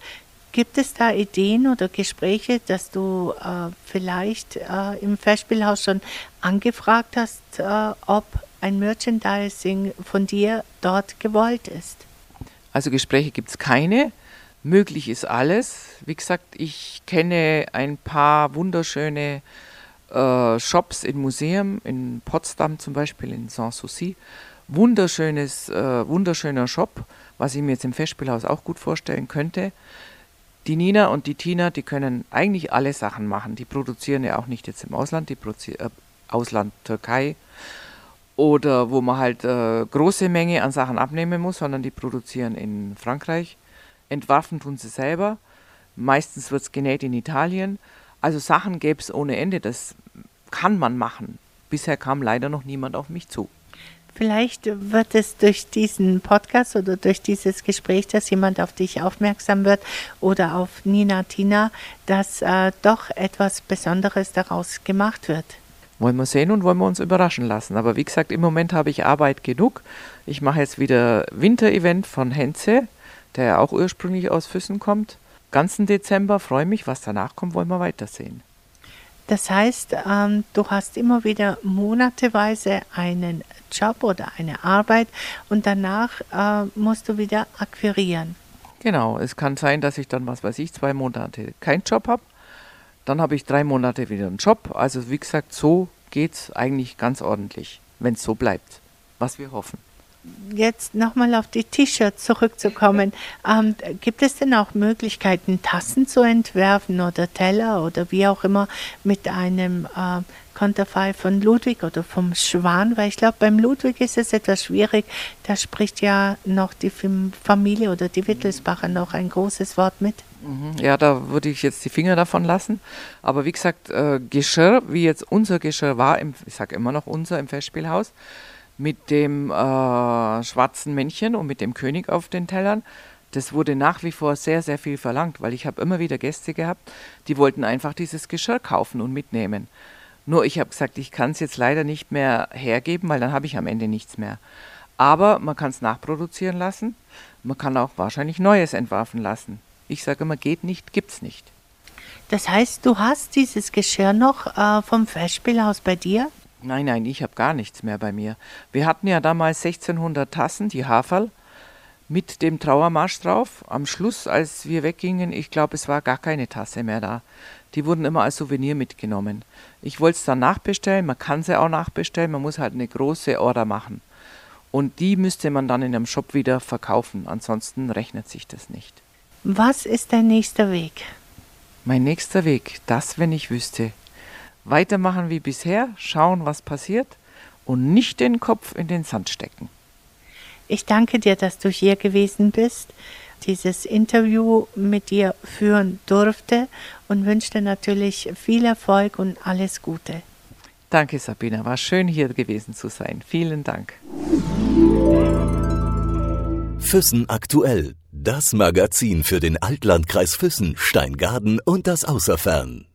Gibt 0.52 0.76
es 0.76 0.92
da 0.92 1.12
Ideen 1.12 1.66
oder 1.66 1.88
Gespräche, 1.88 2.60
dass 2.66 2.90
du 2.90 3.32
äh, 3.40 3.72
vielleicht 3.86 4.56
äh, 4.56 4.98
im 5.00 5.16
Festspielhaus 5.16 5.82
schon 5.82 6.02
angefragt 6.42 7.16
hast, 7.16 7.40
äh, 7.58 7.94
ob 8.06 8.26
ein 8.62 8.78
Merchandising 8.78 9.92
von 10.02 10.26
dir 10.26 10.64
dort 10.80 11.20
gewollt 11.20 11.68
ist? 11.68 12.06
Also 12.72 12.90
Gespräche 12.90 13.30
gibt 13.30 13.50
es 13.50 13.58
keine. 13.58 14.12
Möglich 14.62 15.08
ist 15.08 15.24
alles. 15.24 15.86
Wie 16.06 16.14
gesagt, 16.14 16.44
ich 16.56 17.02
kenne 17.06 17.66
ein 17.72 17.98
paar 17.98 18.54
wunderschöne 18.54 19.42
äh, 20.10 20.60
Shops 20.60 21.02
in 21.02 21.18
Museen, 21.18 21.80
in 21.84 22.22
Potsdam 22.24 22.78
zum 22.78 22.92
Beispiel, 22.92 23.32
in 23.32 23.48
Sanssouci. 23.48 24.14
Wunderschönes, 24.68 25.68
äh, 25.68 26.08
wunderschöner 26.08 26.68
Shop, 26.68 27.04
was 27.38 27.56
ich 27.56 27.62
mir 27.62 27.72
jetzt 27.72 27.84
im 27.84 27.92
Festspielhaus 27.92 28.44
auch 28.44 28.62
gut 28.62 28.78
vorstellen 28.78 29.26
könnte. 29.26 29.72
Die 30.68 30.76
Nina 30.76 31.08
und 31.08 31.26
die 31.26 31.34
Tina, 31.34 31.70
die 31.70 31.82
können 31.82 32.24
eigentlich 32.30 32.72
alle 32.72 32.92
Sachen 32.92 33.26
machen. 33.26 33.56
Die 33.56 33.64
produzieren 33.64 34.22
ja 34.22 34.38
auch 34.38 34.46
nicht 34.46 34.68
jetzt 34.68 34.84
im 34.84 34.94
Ausland, 34.94 35.28
die 35.28 35.34
produzieren 35.34 35.88
äh, 35.88 35.90
Ausland 36.28 36.72
Türkei, 36.84 37.34
oder 38.36 38.90
wo 38.90 39.00
man 39.00 39.18
halt 39.18 39.44
äh, 39.44 39.84
große 39.84 40.28
Menge 40.28 40.62
an 40.62 40.72
Sachen 40.72 40.98
abnehmen 40.98 41.40
muss, 41.40 41.58
sondern 41.58 41.82
die 41.82 41.90
produzieren 41.90 42.54
in 42.54 42.96
Frankreich. 42.96 43.56
Entwerfen 44.08 44.60
tun 44.60 44.76
sie 44.76 44.88
selber. 44.88 45.38
Meistens 45.96 46.50
wird 46.50 46.62
es 46.62 46.72
genäht 46.72 47.02
in 47.02 47.12
Italien. 47.12 47.78
Also 48.20 48.38
Sachen 48.38 48.78
gäbe 48.78 49.00
es 49.00 49.12
ohne 49.12 49.36
Ende, 49.36 49.60
das 49.60 49.94
kann 50.50 50.78
man 50.78 50.96
machen. 50.96 51.38
Bisher 51.70 51.96
kam 51.96 52.22
leider 52.22 52.48
noch 52.48 52.64
niemand 52.64 52.96
auf 52.96 53.08
mich 53.08 53.28
zu. 53.28 53.48
Vielleicht 54.14 54.66
wird 54.66 55.14
es 55.14 55.38
durch 55.38 55.70
diesen 55.70 56.20
Podcast 56.20 56.76
oder 56.76 56.96
durch 56.98 57.22
dieses 57.22 57.64
Gespräch, 57.64 58.06
dass 58.06 58.28
jemand 58.28 58.60
auf 58.60 58.72
dich 58.72 59.00
aufmerksam 59.00 59.64
wird 59.64 59.82
oder 60.20 60.54
auf 60.54 60.84
Nina 60.84 61.22
Tina, 61.22 61.70
dass 62.04 62.42
äh, 62.42 62.72
doch 62.82 63.08
etwas 63.16 63.62
Besonderes 63.62 64.32
daraus 64.32 64.84
gemacht 64.84 65.28
wird. 65.28 65.46
Wollen 66.02 66.16
wir 66.16 66.26
sehen 66.26 66.50
und 66.50 66.64
wollen 66.64 66.78
wir 66.78 66.86
uns 66.86 66.98
überraschen 66.98 67.46
lassen. 67.46 67.76
Aber 67.76 67.94
wie 67.94 68.02
gesagt, 68.02 68.32
im 68.32 68.40
Moment 68.40 68.72
habe 68.72 68.90
ich 68.90 69.06
Arbeit 69.06 69.44
genug. 69.44 69.82
Ich 70.26 70.42
mache 70.42 70.58
jetzt 70.58 70.80
wieder 70.80 71.26
Winterevent 71.30 72.08
von 72.08 72.32
Henze, 72.32 72.88
der 73.36 73.44
ja 73.44 73.58
auch 73.58 73.70
ursprünglich 73.70 74.28
aus 74.28 74.46
Füssen 74.46 74.80
kommt. 74.80 75.16
Ganzen 75.52 75.86
Dezember 75.86 76.40
freue 76.40 76.66
mich, 76.66 76.88
was 76.88 77.02
danach 77.02 77.36
kommt, 77.36 77.54
wollen 77.54 77.68
wir 77.68 77.78
weitersehen. 77.78 78.42
Das 79.28 79.48
heißt, 79.48 79.94
ähm, 80.04 80.42
du 80.54 80.66
hast 80.66 80.96
immer 80.96 81.22
wieder 81.22 81.58
monateweise 81.62 82.80
einen 82.92 83.44
Job 83.70 84.02
oder 84.02 84.32
eine 84.38 84.64
Arbeit 84.64 85.06
und 85.50 85.66
danach 85.66 86.20
äh, 86.32 86.68
musst 86.74 87.08
du 87.08 87.16
wieder 87.16 87.46
akquirieren. 87.58 88.34
Genau, 88.80 89.18
es 89.18 89.36
kann 89.36 89.56
sein, 89.56 89.80
dass 89.80 89.98
ich 89.98 90.08
dann, 90.08 90.26
was 90.26 90.42
weiß 90.42 90.58
ich, 90.58 90.72
zwei 90.72 90.94
Monate 90.94 91.54
keinen 91.60 91.84
Job 91.86 92.08
habe 92.08 92.22
dann 93.04 93.20
habe 93.20 93.34
ich 93.34 93.44
drei 93.44 93.64
Monate 93.64 94.08
wieder 94.08 94.26
einen 94.26 94.36
Job. 94.36 94.70
Also 94.74 95.10
wie 95.10 95.18
gesagt, 95.18 95.52
so 95.52 95.88
geht 96.10 96.34
es 96.34 96.52
eigentlich 96.52 96.96
ganz 96.96 97.22
ordentlich, 97.22 97.80
wenn 97.98 98.14
es 98.14 98.22
so 98.22 98.34
bleibt, 98.34 98.80
was 99.18 99.38
wir 99.38 99.50
hoffen. 99.52 99.78
Jetzt 100.54 100.94
nochmal 100.94 101.34
auf 101.34 101.48
die 101.48 101.64
T-Shirts 101.64 102.24
zurückzukommen. 102.24 103.12
Ähm, 103.44 103.74
gibt 104.00 104.22
es 104.22 104.36
denn 104.36 104.54
auch 104.54 104.72
Möglichkeiten, 104.74 105.60
Tassen 105.62 106.06
zu 106.06 106.22
entwerfen 106.22 107.00
oder 107.00 107.32
Teller 107.32 107.84
oder 107.84 108.08
wie 108.12 108.28
auch 108.28 108.44
immer 108.44 108.68
mit 109.02 109.26
einem 109.26 109.86
äh, 109.96 110.20
Konterfei 110.62 111.12
von 111.12 111.40
Ludwig 111.40 111.82
oder 111.82 112.04
vom 112.04 112.36
Schwan? 112.36 112.96
Weil 112.96 113.08
ich 113.08 113.16
glaube, 113.16 113.34
beim 113.40 113.58
Ludwig 113.58 114.00
ist 114.00 114.16
es 114.16 114.32
etwas 114.32 114.62
schwierig. 114.62 115.04
Da 115.42 115.56
spricht 115.56 116.00
ja 116.02 116.36
noch 116.44 116.72
die 116.72 116.92
Familie 117.42 117.90
oder 117.90 118.08
die 118.08 118.28
Wittelsbacher 118.28 118.86
noch 118.86 119.12
ein 119.12 119.28
großes 119.28 119.76
Wort 119.76 120.00
mit. 120.00 120.14
Mhm. 120.40 120.76
Ja, 120.78 120.96
da 120.96 121.30
würde 121.30 121.48
ich 121.48 121.64
jetzt 121.64 121.84
die 121.84 121.88
Finger 121.88 122.14
davon 122.14 122.44
lassen. 122.44 122.78
Aber 123.22 123.44
wie 123.44 123.50
gesagt, 123.50 123.90
äh, 123.90 124.20
Geschirr, 124.30 124.84
wie 124.86 125.02
jetzt 125.02 125.24
unser 125.32 125.58
Geschirr 125.58 125.98
war, 125.98 126.20
im, 126.20 126.34
ich 126.46 126.54
sage 126.54 126.76
immer 126.76 126.92
noch 126.92 127.08
unser 127.08 127.40
im 127.40 127.48
Festspielhaus, 127.48 128.12
mit 128.78 129.10
dem 129.10 129.50
äh, 129.50 129.54
schwarzen 130.44 130.94
Männchen 130.94 131.34
und 131.34 131.48
mit 131.48 131.60
dem 131.60 131.74
König 131.74 132.08
auf 132.08 132.28
den 132.28 132.46
Tellern, 132.46 132.84
das 133.32 133.52
wurde 133.52 133.74
nach 133.74 134.04
wie 134.04 134.12
vor 134.12 134.36
sehr, 134.36 134.62
sehr 134.62 134.78
viel 134.78 134.96
verlangt, 134.96 135.40
weil 135.40 135.54
ich 135.54 135.66
habe 135.66 135.82
immer 135.82 135.98
wieder 135.98 136.18
Gäste 136.18 136.54
gehabt, 136.54 136.92
die 137.26 137.36
wollten 137.36 137.64
einfach 137.64 137.94
dieses 137.94 138.28
Geschirr 138.28 138.60
kaufen 138.60 139.00
und 139.00 139.12
mitnehmen. 139.12 139.66
Nur 140.26 140.44
ich 140.44 140.58
habe 140.58 140.70
gesagt, 140.70 140.98
ich 140.98 141.10
kann 141.10 141.32
es 141.32 141.40
jetzt 141.40 141.56
leider 141.56 141.84
nicht 141.84 142.12
mehr 142.12 142.48
hergeben, 142.52 143.08
weil 143.08 143.20
dann 143.20 143.32
habe 143.32 143.46
ich 143.46 143.56
am 143.56 143.66
Ende 143.66 143.88
nichts 143.88 144.18
mehr. 144.18 144.38
Aber 144.96 145.38
man 145.38 145.56
kann 145.56 145.70
es 145.70 145.82
nachproduzieren 145.82 146.58
lassen. 146.58 146.94
Man 147.42 147.58
kann 147.58 147.76
auch 147.76 147.90
wahrscheinlich 147.96 148.38
Neues 148.38 148.72
entwerfen 148.72 149.20
lassen. 149.20 149.60
Ich 149.88 150.04
sage 150.04 150.22
immer, 150.22 150.36
geht 150.36 150.62
nicht, 150.62 150.92
gibt's 150.92 151.22
nicht. 151.22 151.50
Das 152.28 152.48
heißt, 152.48 152.86
du 152.86 152.98
hast 152.98 153.34
dieses 153.36 153.72
Geschirr 153.72 154.12
noch 154.12 154.56
äh, 154.56 154.82
vom 154.82 155.06
Festspielhaus 155.06 155.80
bei 155.80 155.96
dir? 155.96 156.30
Nein, 156.62 156.86
nein, 156.86 157.04
ich 157.04 157.22
habe 157.22 157.34
gar 157.34 157.52
nichts 157.52 157.82
mehr 157.82 157.98
bei 157.98 158.12
mir. 158.12 158.36
Wir 158.70 158.86
hatten 158.86 159.08
ja 159.08 159.20
damals 159.20 159.64
1600 159.64 160.32
Tassen, 160.32 160.68
die 160.68 160.86
Haferl, 160.86 161.30
mit 162.12 162.42
dem 162.42 162.58
Trauermarsch 162.58 163.20
drauf. 163.20 163.64
Am 163.68 163.86
Schluss, 163.86 164.26
als 164.26 164.66
wir 164.66 164.82
weggingen, 164.82 165.32
ich 165.32 165.50
glaube, 165.50 165.74
es 165.74 165.88
war 165.88 166.02
gar 166.02 166.18
keine 166.18 166.46
Tasse 166.46 166.82
mehr 166.82 167.00
da. 167.00 167.22
Die 167.74 167.86
wurden 167.86 168.04
immer 168.04 168.22
als 168.22 168.36
Souvenir 168.36 168.74
mitgenommen. 168.74 169.44
Ich 169.80 169.98
wollte 169.98 170.18
es 170.18 170.24
dann 170.26 170.38
nachbestellen, 170.38 171.06
man 171.06 171.18
kann 171.18 171.42
sie 171.42 171.58
auch 171.58 171.70
nachbestellen, 171.70 172.30
man 172.30 172.42
muss 172.42 172.58
halt 172.58 172.74
eine 172.74 172.86
große 172.86 173.40
Order 173.40 173.64
machen. 173.64 174.02
Und 174.70 175.00
die 175.00 175.16
müsste 175.16 175.50
man 175.50 175.68
dann 175.68 175.80
in 175.80 175.94
einem 175.94 176.06
Shop 176.06 176.34
wieder 176.34 176.60
verkaufen, 176.60 177.24
ansonsten 177.26 177.90
rechnet 177.90 178.28
sich 178.28 178.46
das 178.46 178.68
nicht. 178.68 179.02
Was 179.42 179.86
ist 179.86 180.12
dein 180.12 180.28
nächster 180.28 180.70
Weg? 180.70 181.04
Mein 181.86 182.04
nächster 182.04 182.44
Weg, 182.44 182.80
das, 182.86 183.18
wenn 183.18 183.32
ich 183.32 183.50
wüsste. 183.50 183.90
Weitermachen 184.64 185.30
wie 185.30 185.40
bisher, 185.40 185.88
schauen, 185.96 186.44
was 186.44 186.60
passiert 186.60 187.08
und 187.64 187.94
nicht 187.94 188.20
den 188.20 188.38
Kopf 188.38 188.74
in 188.76 188.86
den 188.86 189.02
Sand 189.02 189.30
stecken. 189.30 189.70
Ich 190.72 190.86
danke 190.86 191.18
dir, 191.18 191.36
dass 191.36 191.58
du 191.58 191.68
hier 191.68 191.96
gewesen 191.96 192.50
bist, 192.50 192.94
dieses 193.44 193.84
Interview 193.84 194.66
mit 194.74 195.10
dir 195.10 195.34
führen 195.44 196.00
durfte 196.06 196.66
und 197.08 197.26
wünsche 197.26 197.50
dir 197.50 197.60
natürlich 197.60 198.32
viel 198.34 198.64
Erfolg 198.64 199.18
und 199.18 199.36
alles 199.46 199.82
Gute. 199.82 200.22
Danke, 200.88 201.18
Sabina. 201.18 201.62
War 201.66 201.76
schön 201.76 202.08
hier 202.08 202.28
gewesen 202.28 202.72
zu 202.72 202.88
sein. 202.88 203.20
Vielen 203.26 203.64
Dank. 203.64 203.92
Füssen 206.78 207.28
aktuell. 207.28 207.92
Das 208.10 208.54
Magazin 208.54 209.24
für 209.24 209.40
den 209.40 209.58
Altlandkreis 209.62 210.34
Füssen, 210.34 210.74
Steingaden 210.78 211.60
und 211.62 211.86
das 211.86 212.06
Außerfern. 212.06 212.86